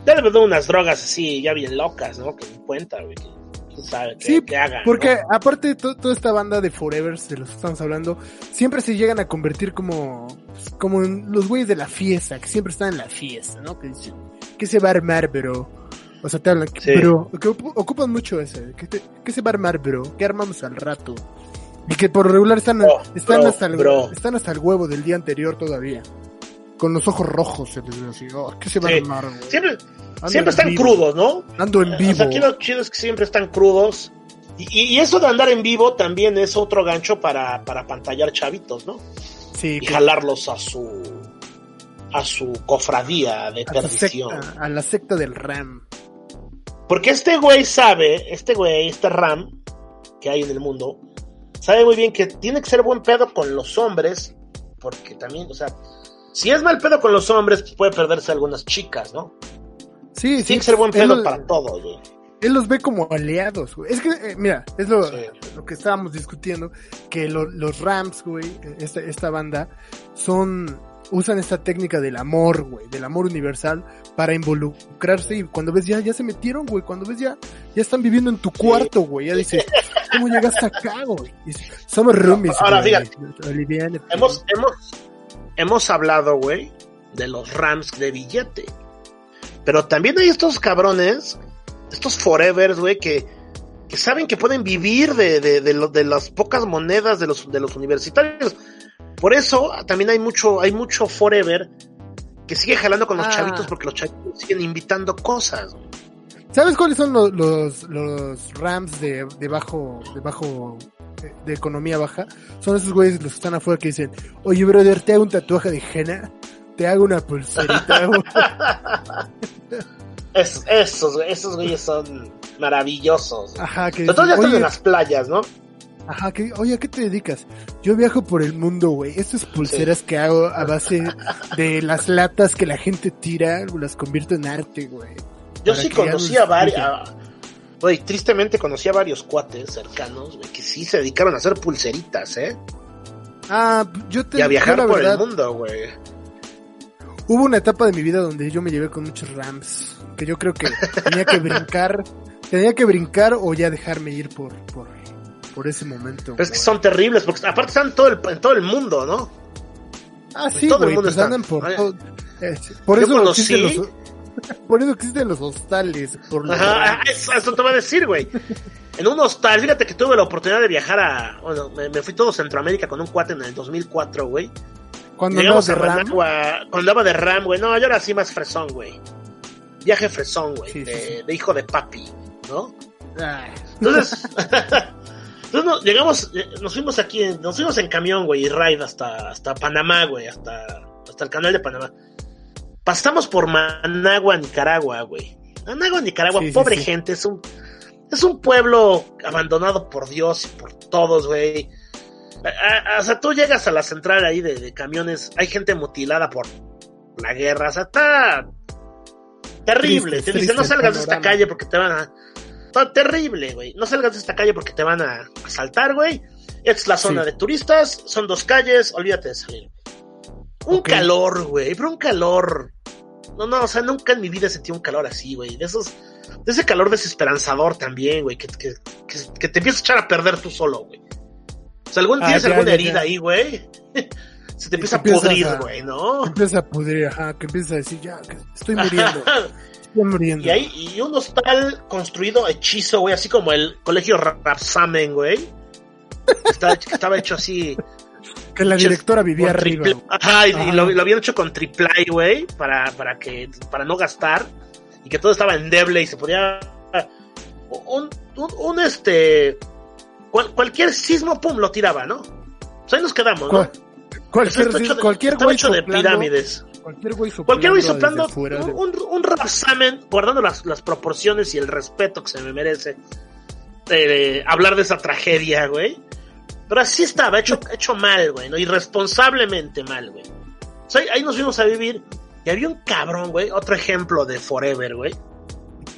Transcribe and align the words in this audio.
Ya 0.07 0.15
le 0.15 0.31
veo 0.31 0.43
unas 0.45 0.67
drogas 0.67 1.03
así, 1.03 1.43
ya 1.43 1.53
bien 1.53 1.77
locas, 1.77 2.19
¿no? 2.19 2.35
Que 2.37 2.47
me 2.47 2.59
cuenta, 2.65 3.03
güey. 3.03 3.15
Que, 3.15 3.83
sabe 3.83 4.17
qué, 4.19 4.25
Sí, 4.47 4.55
hagan. 4.55 4.83
Porque 4.85 5.15
¿no? 5.17 5.21
aparte 5.37 5.75
to- 5.75 5.95
toda 5.97 6.13
esta 6.15 6.33
banda 6.33 6.61
de 6.61 6.71
Forevers 6.71 7.29
de 7.29 7.37
los 7.39 7.49
que 7.51 7.55
estamos 7.57 7.81
hablando, 7.81 8.19
siempre 8.53 8.81
se 8.81 8.97
llegan 8.97 9.21
a 9.21 9.29
convertir 9.29 9.73
como, 9.73 10.27
como 10.79 11.03
en 11.05 11.31
los 11.31 11.49
güeyes 11.49 11.69
de 11.69 11.77
la 11.77 11.87
fiesta, 11.87 12.39
que 12.39 12.49
siempre 12.49 12.73
están 12.73 12.89
en 12.93 12.99
la 12.99 13.05
fiesta, 13.09 13.61
¿no? 13.61 13.79
Que 13.79 13.89
dicen, 13.89 14.15
¿qué 14.59 14.67
se 14.67 14.79
va 14.81 14.89
a 14.89 14.93
armar, 14.93 15.29
bro? 15.29 15.69
O 16.23 16.29
sea, 16.29 16.41
te 16.41 16.51
hablan, 16.51 16.69
Sí. 16.79 16.93
bro, 16.97 17.31
que 17.41 17.49
ocu- 17.49 17.73
ocupan 17.75 18.11
mucho 18.11 18.41
ese, 18.41 18.73
¿qué, 18.77 18.87
te- 18.87 19.03
qué 19.25 19.33
se 19.33 19.41
va 19.41 19.51
a 19.51 19.55
armar, 19.55 19.79
bro? 19.79 20.03
¿Qué 20.19 20.25
armamos 20.25 20.63
al 20.65 20.77
rato? 20.77 21.15
Y 21.89 21.95
que 21.95 22.09
por 22.11 22.31
regular 22.31 22.59
están, 22.59 22.83
Oh, 22.83 23.01
están, 23.15 23.41
bro, 23.41 23.49
hasta 23.49 23.67
el, 23.67 23.77
bro. 23.77 24.13
están 24.13 24.35
hasta 24.35 24.53
el 24.53 24.59
huevo 24.59 24.87
del 24.89 25.03
día 25.03 25.15
anterior 25.17 25.57
todavía. 25.57 26.03
Con 26.81 26.95
los 26.95 27.07
ojos 27.07 27.27
rojos, 27.27 27.69
se 27.69 27.83
les 27.83 28.01
ve 28.03 28.09
así, 28.09 28.27
oh, 28.35 28.59
¿qué 28.59 28.71
se 28.71 28.81
va 28.81 28.89
Sí. 28.89 28.95
a 28.95 28.97
armar? 28.99 29.25
Siempre, 29.49 29.77
siempre 30.29 30.51
están 30.51 30.69
vivo, 30.71 30.83
crudos, 30.83 31.15
¿no? 31.15 31.45
Ando 31.59 31.83
en 31.83 31.99
vivo. 31.99 32.13
O 32.13 32.15
sea, 32.15 32.27
aquí 32.27 32.39
lo 32.39 32.53
chido 32.59 32.81
es 32.81 32.89
que 32.91 32.97
siempre 32.97 33.25
están 33.27 33.49
crudos. 33.49 34.11
Y, 34.59 34.99
eso 34.99 35.21
de 35.21 35.27
andar 35.27 35.49
en 35.51 35.63
vivo 35.63 35.95
también 35.95 36.37
es 36.39 36.57
otro 36.57 36.83
gancho 36.85 37.21
para, 37.21 37.65
para 37.65 37.87
pantallar 37.87 38.33
chavitos, 38.33 38.87
¿no? 38.87 38.99
sí, 39.55 39.77
Y 39.77 39.81
que- 39.81 39.93
jalarlos 39.93 40.49
a 40.49 40.59
su 40.59 41.03
a 42.13 42.25
su 42.25 42.53
cofradía 42.67 43.51
de 43.53 43.63
a, 43.63 43.73
la 43.73 43.83
perdición. 43.83 44.31
secta, 44.43 44.65
a 44.65 44.69
la 44.69 44.83
secta 44.83 45.15
del 45.17 45.35
RAM. 45.35 45.87
Porque 46.89 47.11
este 47.11 47.37
güey 47.37 47.65
sabe, 47.65 48.33
este 48.35 48.55
güey, 48.55 48.89
este 48.89 49.09
Ram 49.09 49.63
que 50.21 50.29
hay 50.29 50.43
en 50.43 50.51
el 50.51 50.59
mundo, 50.61 50.99
sabe 51.61 51.85
muy 51.85 51.95
bien 51.95 52.13
que 52.13 52.27
tiene 52.27 52.61
que 52.63 52.69
ser 52.69 52.83
buen 52.83 53.01
pedo 53.03 53.33
con 53.33 53.55
los 53.55 53.79
hombres, 53.79 54.35
porque 54.81 55.15
también, 55.15 55.47
o 55.51 55.55
sea, 55.55 55.69
si 56.33 56.51
es 56.51 56.63
mal 56.63 56.79
pedo 56.79 57.01
con 57.01 57.13
los 57.13 57.29
hombres, 57.31 57.63
pues 57.63 57.75
puede 57.75 57.93
perderse 57.93 58.33
algunas 58.33 58.65
chicas, 58.65 59.13
¿no? 59.15 59.35
Sí, 60.13 60.39
sí. 60.39 60.45
Tiene 60.45 60.61
que 60.61 60.65
ser 60.67 60.77
buen 60.77 60.91
pedo 60.91 61.23
para 61.23 61.45
todo, 61.47 61.81
güey. 61.81 61.99
Él 62.41 62.55
los 62.55 62.69
ve 62.69 62.79
como 62.79 63.07
aliados, 63.11 63.77
güey. 63.77 63.93
Es 63.93 64.01
que, 64.01 64.09
eh, 64.09 64.35
mira, 64.37 64.65
es 64.79 64.89
lo, 64.89 65.05
Sí. 65.05 65.17
lo 65.57 65.65
que 65.67 65.75
estábamos 65.75 66.13
discutiendo, 66.13 66.71
que 67.11 67.29
lo- 67.29 67.51
los 67.51 67.81
Rams, 67.81 68.23
güey, 68.25 68.45
esta, 68.79 69.01
esta 69.01 69.29
banda, 69.29 69.69
son, 70.15 70.81
usan 71.11 71.39
esta 71.39 71.63
técnica 71.63 72.01
del 72.01 72.17
amor, 72.17 72.63
güey, 72.63 72.87
del 72.89 73.05
amor 73.05 73.27
universal 73.27 73.85
para 74.17 74.33
involucrarse 74.35 75.37
y 75.37 75.43
cuando 75.45 75.71
ves 75.73 75.85
ya, 75.85 76.01
ya 76.01 76.15
se 76.15 76.23
metieron, 76.23 76.65
güey, 76.65 76.83
cuando 76.83 77.05
ves 77.05 77.19
ya, 77.19 77.37
ya 77.75 77.83
están 77.83 78.01
viviendo 78.03 78.31
en 78.31 78.39
tu 78.39 78.51
cuarto, 78.53 79.03
güey, 79.03 79.27
ya 79.27 79.35
dices, 79.37 79.67
¿cómo 80.13 80.29
llegaste 80.29 80.65
acá, 80.65 81.05
güey? 81.07 81.33
Somos 81.87 82.15
roomies, 82.15 82.57
Ahora, 82.61 82.81
güey. 82.81 82.95
fíjate. 82.95 83.19
Hemos, 84.11 84.45
hemos, 84.49 84.73
hemos 85.57 85.91
hablado, 85.91 86.37
güey, 86.37 86.73
de 87.15 87.29
los 87.29 87.53
Rams 87.55 87.93
de 87.99 88.11
billete. 88.11 88.65
Pero 89.65 89.87
también 89.87 90.19
hay 90.19 90.29
estos 90.29 90.59
cabrones, 90.59 91.39
estos 91.93 92.17
forevers, 92.19 92.79
güey, 92.81 92.99
que, 92.99 93.27
que 93.89 93.97
saben 93.97 94.27
que 94.27 94.37
pueden 94.37 94.65
vivir 94.65 95.15
de, 95.15 95.41
de, 95.41 95.61
de, 95.61 95.75
lo- 95.75 95.89
de 95.89 96.05
las 96.05 96.31
pocas 96.31 96.65
monedas 96.67 97.19
de 97.21 97.27
los, 97.27 97.51
de 97.51 97.61
los 97.61 97.77
universitarios. 97.77 98.57
Por 99.21 99.35
eso 99.35 99.71
también 99.87 100.11
hay 100.11 100.19
mucho, 100.19 100.61
hay 100.61 100.73
mucho 100.73 101.07
forever 101.07 101.69
que 102.47 102.57
sigue 102.57 102.75
jalando 102.77 103.07
con 103.07 103.17
los 103.19 103.27
Ah. 103.27 103.31
chavitos 103.31 103.67
porque 103.67 103.85
los 103.85 103.95
chavitos 103.95 104.39
siguen 104.41 104.61
invitando 104.63 105.15
cosas. 105.15 105.73
güey. 105.75 105.85
¿Sabes 106.53 106.77
cuáles 106.77 106.97
son 106.97 107.13
los, 107.13 107.31
los, 107.33 107.83
los 107.85 108.55
Rams 108.55 109.01
de, 109.01 109.25
de 109.39 109.47
bajo, 109.49 110.01
de 110.15 110.21
bajo, 110.21 110.77
de, 111.23 111.33
de 111.47 111.55
economía 111.55 111.99
baja? 111.99 112.27
Son 112.61 112.77
esos 112.77 112.93
güeyes 112.93 113.23
los 113.23 113.33
que 113.33 113.37
están 113.37 113.55
afuera 113.55 113.79
que 113.79 113.89
dicen, 113.89 114.11
oye 114.45 114.65
brother, 114.65 115.01
te 115.01 115.13
hago 115.15 115.23
un 115.25 115.29
tatuaje 115.31 115.71
de 115.71 115.83
henna, 115.95 116.31
te 116.77 116.87
hago 116.87 117.05
una 117.05 117.21
pulserita, 117.21 118.07
güey". 118.07 118.23
Es- 120.35 120.63
esos, 120.69 121.19
esos 121.27 121.57
güeyes 121.57 121.81
son 121.81 122.31
maravillosos. 122.61 123.59
ajá, 123.59 123.91
que 123.91 124.05
Sobre 124.07 124.15
todo 124.17 124.27
ya 124.27 124.35
están 124.35 124.55
en 124.55 124.63
las 124.63 124.79
playas, 124.79 125.29
¿no? 125.29 125.41
ajá, 126.07 126.33
que, 126.33 126.53
oye, 126.59 126.75
¿a 126.75 126.79
qué 126.79 126.89
te 126.89 127.03
dedicas? 127.03 127.47
Yo 127.83 127.97
viajo 127.97 128.23
por 128.23 128.43
el 128.43 128.53
mundo, 128.53 128.91
güey, 128.91 129.13
estas 129.19 129.45
pulseras 129.45 130.03
que 130.03 130.19
hago 130.19 130.47
a 130.47 130.65
base 130.65 131.05
de 131.57 131.83
las 131.83 132.09
latas 132.09 132.55
que 132.55 132.67
la 132.67 132.77
gente 132.77 133.11
tira, 133.11 133.65
las 133.79 133.97
convierto 133.97 134.35
en 134.35 134.47
arte, 134.47 134.87
güey. 134.87 135.11
Yo 135.65 135.75
sí 135.75 135.89
conocí 135.91 136.37
a 136.37 136.45
expliquen. 136.45 137.20
Güey, 137.81 137.99
tristemente 138.05 138.59
conocí 138.59 138.89
a 138.89 138.93
varios 138.93 139.23
cuates 139.23 139.73
cercanos, 139.73 140.37
güey, 140.37 140.51
que 140.51 140.63
sí 140.63 140.85
se 140.85 140.99
dedicaron 140.99 141.35
a 141.35 141.39
hacer 141.39 141.55
pulseritas, 141.55 142.37
¿eh? 142.37 142.57
Ah, 143.49 143.87
yo 144.11 144.27
te 144.27 144.39
Y 144.39 144.43
a 144.43 144.49
viajar 144.49 144.77
por 144.87 144.97
verdad, 144.97 145.15
el 145.15 145.19
mundo, 145.19 145.53
güey. 145.55 145.89
Hubo 147.27 147.45
una 147.45 147.59
etapa 147.59 147.87
de 147.87 147.93
mi 147.93 148.03
vida 148.03 148.21
donde 148.21 148.51
yo 148.51 148.61
me 148.61 148.71
llevé 148.71 148.91
con 148.91 149.05
muchos 149.05 149.31
rams, 149.35 149.97
que 150.17 150.27
yo 150.27 150.37
creo 150.39 150.53
que 150.53 150.69
tenía 151.05 151.25
que 151.25 151.39
brincar, 151.39 152.03
tenía 152.51 152.75
que 152.75 152.85
brincar 152.85 153.35
o 153.41 153.55
ya 153.55 153.71
dejarme 153.71 154.11
ir 154.11 154.29
por, 154.29 154.53
por, 154.67 154.89
por 155.55 155.67
ese 155.69 155.85
momento. 155.85 156.33
Pero 156.37 156.43
es 156.43 156.51
que 156.51 156.59
son 156.59 156.81
terribles, 156.81 157.23
porque 157.23 157.47
aparte 157.47 157.71
están 157.71 157.89
en 157.89 157.95
todo 157.95 158.09
el, 158.09 158.19
en 158.29 158.41
todo 158.41 158.53
el 158.53 158.63
mundo, 158.63 159.07
¿no? 159.07 159.31
ah, 160.35 160.51
sí, 160.51 160.69
todo 160.69 160.85
el 160.85 160.95
mundo 160.95 161.03
pues 161.11 161.19
andan 161.19 161.43
por 161.43 161.75
todo- 161.75 161.95
eh, 162.41 162.55
por 162.85 162.99
yo 163.01 163.05
eso 163.07 163.15
conocí- 163.25 163.57
los, 163.59 163.89
por 164.69 164.83
eso 164.83 164.93
existen 164.93 165.29
los 165.29 165.41
hostales, 165.41 166.19
por 166.31 166.51
Ajá, 166.51 166.97
rams. 166.97 167.11
eso, 167.11 167.33
eso 167.33 167.53
te 167.55 167.63
voy 167.63 167.73
a 167.73 167.75
decir, 167.77 168.07
güey. 168.07 168.29
En 168.99 169.07
un 169.07 169.19
hostal, 169.21 169.61
fíjate 169.61 169.87
que 169.87 169.95
tuve 169.95 170.17
la 170.17 170.25
oportunidad 170.25 170.61
de 170.61 170.69
viajar 170.69 170.99
a. 171.01 171.39
Bueno, 171.41 171.71
me, 171.71 171.89
me 171.89 172.03
fui 172.03 172.13
todo 172.13 172.33
Centroamérica 172.33 172.87
con 172.89 173.01
un 173.01 173.07
cuate 173.07 173.33
en 173.33 173.43
el 173.43 173.55
2004, 173.55 174.27
güey. 174.27 174.51
Cuando 175.17 175.41
Llegamos 175.41 175.69
andabas 175.69 175.69
a 175.69 175.73
de 175.73 175.89
ram, 175.89 175.97
Managua, 176.19 176.59
cuando 176.71 176.79
andaba 176.79 177.05
de 177.05 177.13
Ram, 177.13 177.45
güey. 177.45 177.61
No, 177.61 177.77
yo 177.79 177.87
era 177.87 177.97
así 177.97 178.15
más 178.15 178.33
fresón, 178.33 178.69
güey. 178.69 179.01
Viaje 179.85 180.09
fresón, 180.09 180.55
güey. 180.55 180.73
Sí, 180.73 180.85
de, 180.85 180.99
sí. 181.19 181.23
de 181.27 181.35
hijo 181.35 181.53
de 181.55 181.63
papi, 181.65 182.05
¿no? 182.49 182.75
ay, 183.19 183.51
Entonces, 183.75 184.25
entonces 184.37 185.65
no, 185.65 185.81
llegamos, 185.83 186.31
eh, 186.35 186.49
nos 186.61 186.73
fuimos 186.73 186.99
aquí, 186.99 187.25
nos 187.41 187.57
fuimos 187.57 187.77
en 187.79 187.89
camión, 187.89 188.27
güey, 188.27 188.45
y 188.45 188.49
ride 188.49 188.83
hasta, 188.85 189.31
hasta 189.31 189.55
Panamá, 189.55 190.05
güey, 190.07 190.27
hasta, 190.27 190.67
hasta 191.09 191.25
el 191.25 191.31
canal 191.31 191.53
de 191.53 191.61
Panamá. 191.61 191.93
Pasamos 192.85 193.27
por 193.29 193.47
Managua, 193.47 194.37
Nicaragua, 194.37 195.03
güey. 195.03 195.37
Managua, 195.67 196.01
Nicaragua, 196.01 196.41
Sí, 196.41 196.51
pobre 196.53 196.77
sí. 196.77 196.85
gente, 196.85 197.13
es 197.13 197.25
un, 197.25 197.41
es 198.11 198.23
un 198.25 198.41
pueblo 198.41 199.05
abandonado 199.25 199.89
por 199.91 200.09
Dios 200.09 200.45
y 200.45 200.49
por 200.59 200.73
todos, 200.75 201.27
güey. 201.27 201.69
O 202.99 203.03
sea, 203.03 203.21
tú 203.21 203.33
llegas 203.35 203.69
a 203.69 203.71
la 203.73 203.83
central 203.83 204.25
ahí 204.25 204.41
de, 204.41 204.55
de 204.55 204.73
camiones, 204.73 205.31
hay 205.37 205.47
gente 205.47 205.75
mutilada 205.75 206.31
por 206.31 206.47
la 207.23 207.35
guerra, 207.35 207.69
o 207.69 207.73
sea, 207.73 207.83
está 207.83 208.49
terrible. 209.67 210.13
Triste, 210.23 210.33
Te 210.33 210.39
dicen, 210.39 210.57
no 210.57 210.65
salgas 210.65 210.95
de 210.95 211.01
esta 211.01 211.21
calle 211.21 211.47
porque 211.47 211.67
te 211.67 211.77
van 211.77 211.93
a... 211.93 212.13
Está 212.67 212.93
terrible, 212.93 213.53
güey. 213.53 213.75
No 213.75 213.85
salgas 213.85 214.13
de 214.13 214.19
esta 214.21 214.35
calle 214.35 214.55
porque 214.55 214.73
te 214.73 214.83
van 214.85 215.03
a 215.03 215.29
asaltar, 215.45 215.95
güey. 215.95 216.23
Es 216.65 216.87
la 216.87 216.97
zona 216.97 217.25
de 217.25 217.33
turistas, 217.33 218.03
son 218.07 218.27
dos 218.27 218.45
calles, 218.45 218.95
olvídate 218.95 219.29
de 219.29 219.35
salir. 219.35 219.71
Un 220.71 220.83
calor, 220.83 221.45
güey, 221.45 221.75
pero 221.75 221.91
un 221.91 221.97
calor. 221.97 222.73
No, 223.37 223.47
no, 223.47 223.63
o 223.65 223.69
sea, 223.69 223.83
nunca 223.83 224.13
en 224.13 224.21
mi 224.21 224.29
vida 224.29 224.49
sentí 224.49 224.73
un 224.73 224.81
calor 224.81 225.07
así, 225.07 225.35
güey. 225.35 225.57
De 225.57 225.65
esos, 225.65 225.87
de 226.45 226.53
ese 226.53 226.65
calor 226.65 226.91
desesperanzador 226.91 227.77
también, 227.77 228.23
güey, 228.25 228.37
que, 228.37 228.47
que, 228.47 228.75
que, 229.07 229.19
que 229.39 229.49
te 229.49 229.59
empieza 229.61 229.79
a 229.79 229.81
echar 229.81 229.99
a 229.99 230.09
perder 230.09 230.39
tú 230.39 230.51
solo, 230.51 230.85
güey. 230.85 231.01
O 231.89 231.93
sea, 231.93 232.03
algún 232.03 232.23
Ah, 232.23 232.27
tienes 232.27 232.43
ya, 232.43 232.49
alguna 232.51 232.69
ya, 232.69 232.75
herida 232.75 232.93
ya. 232.95 233.01
ahí, 233.01 233.17
güey. 233.17 233.69
Se 234.57 234.69
te 234.69 234.77
empieza 234.77 234.97
a 234.97 234.99
empiezas 234.99 235.23
pudrir, 235.23 235.47
güey, 235.59 235.83
¿no? 235.83 236.27
empieza 236.27 236.59
a 236.59 236.67
pudrir, 236.67 237.07
ajá, 237.07 237.33
que 237.39 237.47
empieza 237.47 237.75
a 237.75 237.77
decir, 237.79 237.99
ya, 238.03 238.21
que 238.21 238.37
estoy 238.55 238.77
muriendo, 238.77 239.25
estoy 239.81 240.05
muriendo. 240.05 240.45
Y 240.45 240.51
ahí, 240.51 240.71
y 240.75 241.01
un 241.01 241.15
hostal 241.15 241.83
construido 241.89 242.47
hechizo, 242.47 243.01
güey, 243.01 243.15
así 243.15 243.31
como 243.31 243.53
el 243.53 243.79
colegio 243.83 244.19
Rapsamen, 244.19 245.15
güey. 245.15 245.49
Estaba 246.45 247.17
hecho 247.17 247.37
así. 247.37 247.75
Que 248.61 248.69
la 248.69 248.77
directora 248.77 249.23
vivía 249.23 249.51
arriba. 249.51 249.85
triple- 249.85 250.03
Ajá, 250.09 250.49
y, 250.49 250.53
Ajá. 250.53 250.73
lo, 250.73 250.91
lo 250.91 251.03
habían 251.03 251.19
hecho 251.19 251.35
con 251.35 251.53
triple, 251.53 251.89
güey, 252.09 252.47
para, 252.59 252.91
para 252.93 253.19
que, 253.19 253.51
para 253.71 253.85
no 253.85 253.97
gastar. 253.97 254.45
Y 255.05 255.09
que 255.09 255.19
todo 255.19 255.33
estaba 255.33 255.55
endeble 255.55 256.03
y 256.03 256.07
se 256.07 256.17
podía. 256.17 256.61
Un, 257.87 258.11
un, 258.37 258.49
un, 258.59 258.81
este. 258.81 259.59
cual- 260.31 260.51
cualquier 260.55 260.93
sismo, 260.93 261.41
pum, 261.41 261.57
lo 261.59 261.71
tiraba, 261.71 262.05
¿no? 262.07 262.23
Pues 262.83 262.93
ahí 262.95 263.03
nos 263.03 263.15
quedamos, 263.15 263.43
¿no? 263.43 263.49
Cual- 263.49 263.71
cualquier, 264.31 264.67
Está 264.69 264.79
hecho 264.79 264.95
de- 264.95 265.01
cualquier 265.01 265.37
güey 265.37 265.55
hecho 265.57 265.71
de 265.71 265.79
soplando- 265.81 266.03
pirámides. 266.09 266.65
Cualquier 266.83 267.15
güey 267.15 267.31
soplando. 267.31 267.47
Cualquier 267.47 267.73
güey 267.73 268.75
un, 268.75 268.99
un, 269.09 269.23
guardando 270.11 270.41
las, 270.43 270.65
las 270.67 270.83
proporciones 270.83 271.55
y 271.55 271.59
el 271.59 271.69
respeto 271.69 272.23
que 272.25 272.31
se 272.31 272.41
me 272.41 272.53
merece 272.53 272.97
eh, 273.91 274.43
hablar 274.47 274.77
de 274.77 274.83
esa 274.83 274.97
tragedia, 274.97 275.67
güey. 275.67 275.99
Pero 276.71 276.83
así 276.83 277.03
estaba, 277.03 277.41
hecho, 277.41 277.59
hecho 277.73 277.97
mal, 277.97 278.31
güey, 278.31 278.49
¿no? 278.49 278.57
Irresponsablemente 278.57 279.83
mal, 279.83 280.09
güey. 280.13 280.23
O 280.23 280.89
sea, 280.89 281.03
ahí- 281.13 281.21
nos 281.25 281.35
fuimos 281.35 281.59
a 281.59 281.65
vivir 281.65 282.01
y 282.45 282.51
había 282.51 282.69
un 282.69 282.77
cabrón, 282.87 283.33
güey, 283.33 283.51
otro 283.51 283.75
ejemplo 283.75 284.25
de 284.25 284.39
Forever, 284.39 284.95
güey. 284.95 285.13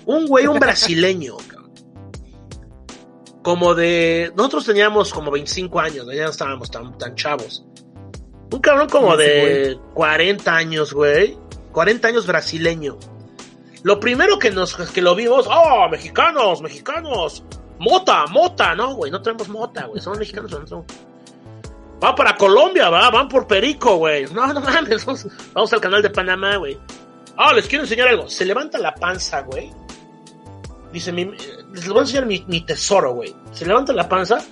Un 0.07 0.27
güey, 0.27 0.47
un 0.47 0.59
brasileño, 0.59 1.37
cabrón. 1.47 1.73
Como 3.43 3.75
de... 3.75 4.33
Nosotros 4.35 4.65
teníamos 4.65 5.13
como 5.13 5.31
25 5.31 5.79
años, 5.79 6.07
¿no? 6.07 6.13
ya 6.15 6.25
no 6.25 6.31
estábamos 6.31 6.71
tan, 6.71 6.97
tan 6.97 7.15
chavos. 7.17 7.67
Un 8.51 8.61
cabrón 8.61 8.89
como 8.89 9.15
de 9.17 9.79
40 9.93 10.57
años, 10.57 10.95
güey. 10.95 11.37
40 11.73 12.09
años 12.09 12.27
brasileño. 12.27 12.97
Lo 13.83 14.01
primero 14.01 14.39
que 14.39 14.51
nos 14.51 14.75
que 14.75 15.03
lo 15.03 15.15
vimos, 15.15 15.47
oh, 15.51 15.87
mexicanos, 15.91 16.63
mexicanos. 16.63 17.45
Mota, 17.83 18.27
mota, 18.29 18.77
no, 18.77 18.95
güey, 18.95 19.11
no 19.11 19.21
tenemos 19.21 19.49
mota, 19.49 19.87
güey, 19.87 20.01
somos 20.01 20.17
mexicanos, 20.17 20.53
no 20.53 20.59
tenemos- 20.61 20.85
Va 22.03 22.15
para 22.15 22.37
Colombia, 22.37 22.89
va, 22.91 23.11
van 23.11 23.29
por 23.29 23.47
Perico, 23.49 23.97
güey. 23.97 24.27
No, 24.27 24.47
no 24.53 24.61
mames, 24.61 25.05
vamos, 25.53 25.73
al 25.73 25.81
canal 25.81 26.01
de 26.01 26.11
Panamá, 26.11 26.57
güey. 26.57 26.79
Ah, 27.37 27.53
les 27.53 27.67
quiero 27.67 27.83
enseñar 27.85 28.07
algo. 28.09 28.29
Se 28.29 28.45
levanta 28.45 28.79
la 28.79 28.95
panza, 28.95 29.41
güey. 29.43 29.71
Dice, 30.93 31.11
mi, 31.11 31.23
eh, 31.23 31.37
les 31.73 31.89
voy 31.89 31.99
a 31.99 32.01
enseñar 32.03 32.27
mi, 32.27 32.61
tesoro, 32.61 33.15
güey. 33.15 33.35
Se 33.53 33.67
levanta 33.67 33.93
la 33.93 34.09
panza. 34.09 34.45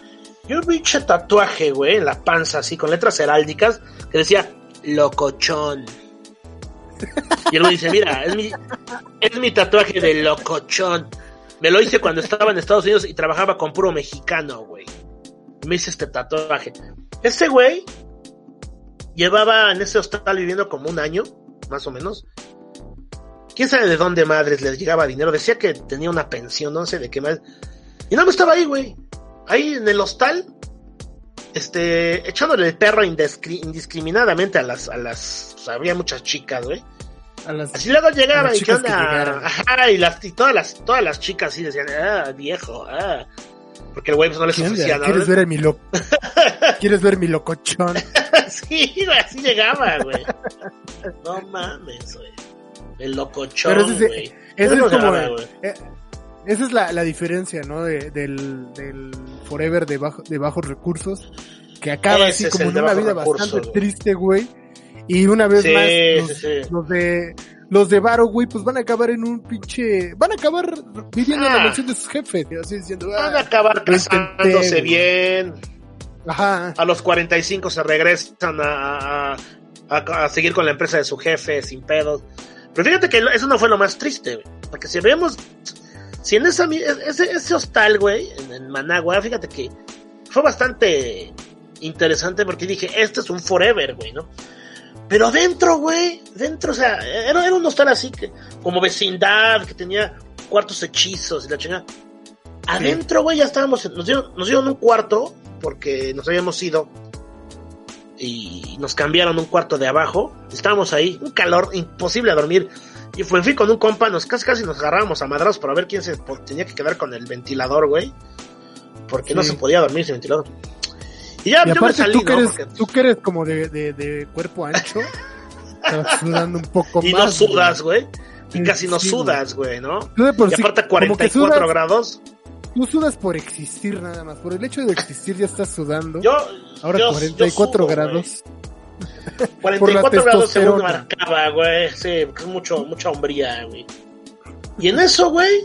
Y 0.48 0.54
un 0.54 0.62
pinche 0.62 1.00
tatuaje, 1.02 1.70
güey, 1.70 1.96
en 1.96 2.04
la 2.06 2.22
panza, 2.24 2.58
así, 2.60 2.76
con 2.76 2.90
letras 2.90 3.20
heráldicas, 3.20 3.80
que 4.10 4.18
decía, 4.18 4.50
locochón. 4.84 5.86
Y 7.52 7.56
él 7.56 7.62
me 7.62 7.70
dice, 7.70 7.90
mira, 7.90 8.24
es 8.24 8.34
mi, 8.34 8.50
es 9.20 9.38
mi 9.38 9.50
tatuaje 9.52 10.00
de 10.00 10.22
locochón. 10.22 11.08
Me 11.60 11.70
lo 11.70 11.80
hice 11.80 11.98
cuando 11.98 12.20
estaba 12.20 12.50
en 12.50 12.58
Estados 12.58 12.84
Unidos 12.84 13.04
y 13.04 13.14
trabajaba 13.14 13.58
con 13.58 13.72
puro 13.72 13.92
mexicano, 13.92 14.64
güey. 14.64 14.86
Me 15.66 15.74
hice 15.76 15.90
este 15.90 16.06
tatuaje. 16.06 16.72
Ese 17.22 17.48
güey 17.48 17.84
llevaba 19.14 19.70
en 19.72 19.82
ese 19.82 19.98
hostal 19.98 20.36
viviendo 20.36 20.68
como 20.68 20.88
un 20.88 20.98
año, 20.98 21.22
más 21.68 21.86
o 21.86 21.90
menos. 21.90 22.26
Quién 23.54 23.68
sabe 23.68 23.88
de 23.88 23.98
dónde 23.98 24.24
madres 24.24 24.62
les 24.62 24.78
llegaba 24.78 25.06
dinero. 25.06 25.30
Decía 25.32 25.58
que 25.58 25.74
tenía 25.74 26.08
una 26.08 26.30
pensión, 26.30 26.72
no 26.72 26.86
sé 26.86 26.98
de 26.98 27.10
qué 27.10 27.20
más. 27.20 27.40
Y 28.08 28.16
no 28.16 28.24
me 28.24 28.30
estaba 28.30 28.52
ahí, 28.54 28.64
güey. 28.64 28.96
Ahí 29.46 29.74
en 29.74 29.86
el 29.86 30.00
hostal, 30.00 30.46
este, 31.52 32.26
echándole 32.28 32.68
el 32.68 32.78
perro 32.78 33.02
indiscri- 33.04 33.62
indiscriminadamente 33.62 34.58
a 34.58 34.62
las, 34.62 34.88
a 34.88 34.96
las, 34.96 35.56
o 35.66 35.70
había 35.72 35.94
muchas 35.94 36.22
chicas, 36.22 36.64
güey. 36.64 36.82
A 37.46 37.52
las- 37.52 37.74
Así 37.74 37.90
luego 37.90 38.08
A 38.08 38.10
llegaba 38.12 38.42
las 38.50 38.60
y 38.60 38.64
qué 38.64 38.72
onda, 38.74 39.40
ajá, 39.44 39.90
y 39.90 39.96
las, 39.98 40.24
y 40.24 40.32
todas 40.32 40.54
las, 40.54 40.74
todas 40.84 41.02
las 41.02 41.20
chicas 41.20 41.52
así 41.52 41.62
decían, 41.62 41.86
ah, 41.90 42.32
viejo, 42.32 42.86
ah. 42.88 43.26
Porque 43.94 44.12
el 44.12 44.16
güey 44.16 44.30
pues 44.30 44.38
no 44.38 44.46
les 44.46 44.58
ofrecía 44.58 44.94
nada. 44.98 45.06
¿Quieres 45.06 45.26
ver 45.28 45.46
mi 45.46 45.58
lo... 45.58 45.76
¿Quieres 46.80 47.00
ver 47.02 47.16
mi 47.18 47.26
locochón? 47.26 47.96
sí, 48.48 48.92
güey, 49.04 49.18
así 49.18 49.40
llegaba, 49.40 49.98
güey. 50.02 50.24
No 51.24 51.40
mames, 51.48 52.14
güey. 52.16 52.28
El 52.98 53.12
Pero 53.12 53.16
locochón, 53.16 53.92
ese- 53.94 54.06
güey. 54.06 54.32
Esa 54.56 54.74
es 54.74 54.80
¿Cómo 54.80 54.90
se 54.90 54.96
como... 54.96 55.10
güey? 55.34 55.46
eh, 55.62 55.74
esa 56.46 56.64
es 56.64 56.72
la, 56.72 56.92
la 56.92 57.02
diferencia, 57.02 57.62
¿no? 57.62 57.82
De- 57.82 58.10
del, 58.10 58.72
del 58.74 59.10
Forever 59.48 59.86
de, 59.86 59.96
bajo, 59.98 60.22
de 60.22 60.38
bajos 60.38 60.66
recursos. 60.68 61.32
Que 61.80 61.90
acaba 61.92 62.28
Ese 62.28 62.46
así 62.48 62.58
como 62.58 62.70
en 62.70 62.78
una 62.78 62.92
vida 62.94 63.12
bastante 63.14 63.60
güey. 63.60 63.72
triste, 63.72 64.12
güey. 64.14 64.46
Y 65.08 65.26
una 65.26 65.46
vez 65.48 65.62
Sí, 65.62 65.72
más, 65.72 66.28
los, 66.28 66.38
sí. 66.38 66.70
los 66.70 66.88
de... 66.88 67.34
Los 67.70 67.88
de 67.88 68.00
Varo, 68.00 68.26
güey, 68.26 68.48
pues 68.48 68.64
van 68.64 68.76
a 68.78 68.80
acabar 68.80 69.10
en 69.10 69.22
un 69.22 69.44
pinche... 69.44 70.12
Van 70.16 70.32
a 70.32 70.34
acabar 70.34 70.74
viviendo 71.14 71.46
en 71.46 71.52
la 71.52 71.60
Ah. 71.60 71.64
mansión 71.66 71.86
de 71.86 71.94
sus 71.94 72.08
jefes. 72.08 72.44
Así 72.60 72.76
diciendo... 72.78 73.08
Van 73.10 73.32
a 73.32 73.38
ah, 73.38 73.40
acabar 73.42 73.84
casándose 73.84 74.80
bien. 74.80 75.54
Ajá. 76.26 76.74
A 76.76 76.84
los 76.84 77.00
45 77.00 77.70
se 77.70 77.82
regresan 77.84 78.60
a, 78.60 79.34
a, 79.34 79.36
a- 79.88 80.24
a 80.24 80.28
seguir 80.28 80.52
con 80.52 80.64
la 80.64 80.72
empresa 80.72 80.96
de 80.96 81.04
su 81.04 81.16
jefe 81.16 81.62
sin 81.62 81.82
pedos. 81.82 82.24
Pero 82.74 82.84
fíjate 82.88 83.08
que 83.08 83.22
eso 83.34 83.46
no 83.46 83.56
fue 83.56 83.68
lo 83.68 83.78
más 83.78 83.96
triste, 83.98 84.34
güey. 84.42 84.46
Porque 84.68 84.88
si 84.88 84.98
vemos, 84.98 85.36
si 86.22 86.34
en 86.36 86.46
esa, 86.46 86.68
ese, 87.06 87.30
ese 87.30 87.54
hostal, 87.54 87.98
güey, 88.00 88.30
en, 88.36 88.52
en 88.52 88.68
Managua, 88.68 89.22
fíjate 89.22 89.48
que 89.48 89.70
fue 90.28 90.42
bastante 90.42 91.32
interesante 91.80 92.44
porque 92.44 92.66
dije, 92.66 92.90
este 93.00 93.20
es 93.20 93.30
un 93.30 93.38
forever, 93.38 93.94
güey, 93.94 94.12
¿no? 94.12 94.28
Pero 95.10 95.32
dentro, 95.32 95.78
güey, 95.78 96.22
dentro, 96.36 96.70
o 96.70 96.74
sea, 96.74 96.98
era, 96.98 97.44
era 97.44 97.52
un 97.52 97.66
hostal 97.66 97.88
así 97.88 98.12
que, 98.12 98.30
como 98.62 98.80
vecindad, 98.80 99.66
que 99.66 99.74
tenía 99.74 100.16
cuartos 100.48 100.80
hechizos 100.84 101.44
y 101.44 101.48
la 101.48 101.58
chingada. 101.58 101.84
Adentro, 102.68 103.24
güey, 103.24 103.38
ya 103.38 103.44
estábamos, 103.44 103.84
nos 103.90 104.06
dieron, 104.06 104.32
nos 104.36 104.46
dieron 104.46 104.68
un 104.68 104.74
cuarto, 104.74 105.34
porque 105.60 106.14
nos 106.14 106.28
habíamos 106.28 106.62
ido, 106.62 106.88
y 108.18 108.76
nos 108.78 108.94
cambiaron 108.94 109.36
un 109.36 109.46
cuarto 109.46 109.78
de 109.78 109.88
abajo, 109.88 110.32
estábamos 110.52 110.92
ahí, 110.92 111.18
un 111.20 111.32
calor 111.32 111.70
imposible 111.72 112.30
a 112.30 112.36
dormir, 112.36 112.68
y 113.16 113.24
fui, 113.24 113.42
fui 113.42 113.56
con 113.56 113.68
un 113.68 113.78
compa, 113.78 114.10
nos 114.10 114.26
casi 114.26 114.44
casi 114.44 114.62
nos 114.62 114.78
agarrábamos 114.78 115.22
a 115.22 115.26
madrados 115.26 115.58
para 115.58 115.74
ver 115.74 115.88
quién 115.88 116.04
se 116.04 116.16
tenía 116.46 116.66
que 116.66 116.74
quedar 116.76 116.96
con 116.96 117.12
el 117.14 117.26
ventilador, 117.26 117.88
güey, 117.88 118.14
porque 119.08 119.34
no 119.34 119.42
se 119.42 119.54
podía 119.54 119.80
dormir 119.80 120.04
sin 120.04 120.14
ventilador. 120.14 120.46
Y 121.44 121.50
ya, 121.50 121.62
Y 121.64 121.68
yo 121.68 121.74
me 121.74 121.78
aparte 121.78 121.96
salí, 121.98 122.12
tú, 122.12 122.24
que 122.24 122.32
¿no? 122.32 122.38
eres, 122.40 122.50
Porque- 122.50 122.66
tú 122.76 122.86
que 122.86 123.00
eres 123.00 123.16
como 123.18 123.44
de, 123.44 123.68
de, 123.68 123.92
de 123.92 124.26
cuerpo 124.32 124.66
ancho, 124.66 125.00
estás 125.84 126.20
sudando 126.20 126.58
un 126.58 126.64
poco 126.66 127.00
y 127.02 127.12
más. 127.12 127.24
no 127.26 127.30
sudas, 127.32 127.80
güey, 127.82 128.06
y 128.52 128.62
casi 128.62 128.86
no 128.88 128.98
sudas, 129.00 129.54
güey, 129.54 129.80
¿no? 129.80 130.00
De 130.16 130.32
por 130.32 130.50
Y 130.50 130.54
aparte 130.54 130.86
como 130.88 131.00
que 131.16 131.28
44 131.28 131.30
sudas, 131.30 131.68
grados, 131.68 132.22
tú 132.74 132.86
sudas 132.86 133.16
por 133.16 133.36
existir 133.36 134.00
nada 134.02 134.22
más. 134.24 134.38
Por 134.38 134.52
el 134.54 134.64
hecho 134.64 134.82
de 134.82 134.92
existir 134.92 135.36
ya 135.36 135.46
estás 135.46 135.70
sudando. 135.70 136.20
yo... 136.20 136.32
Ahora 136.82 136.98
yo- 136.98 137.10
44 137.12 137.46
yo 137.46 137.76
sudo, 137.76 137.86
grados. 137.86 138.44
la 139.38 139.46
44 139.60 140.24
grados 140.24 140.50
según 140.50 140.78
marcaba, 140.82 141.48
güey. 141.50 141.90
Sí, 141.94 142.22
porque 142.26 142.42
es 142.42 142.48
mucho, 142.48 142.84
mucha 142.84 143.10
hombría, 143.10 143.64
güey. 143.64 143.86
Y 144.78 144.88
en 144.88 144.98
eso, 144.98 145.30
güey, 145.30 145.60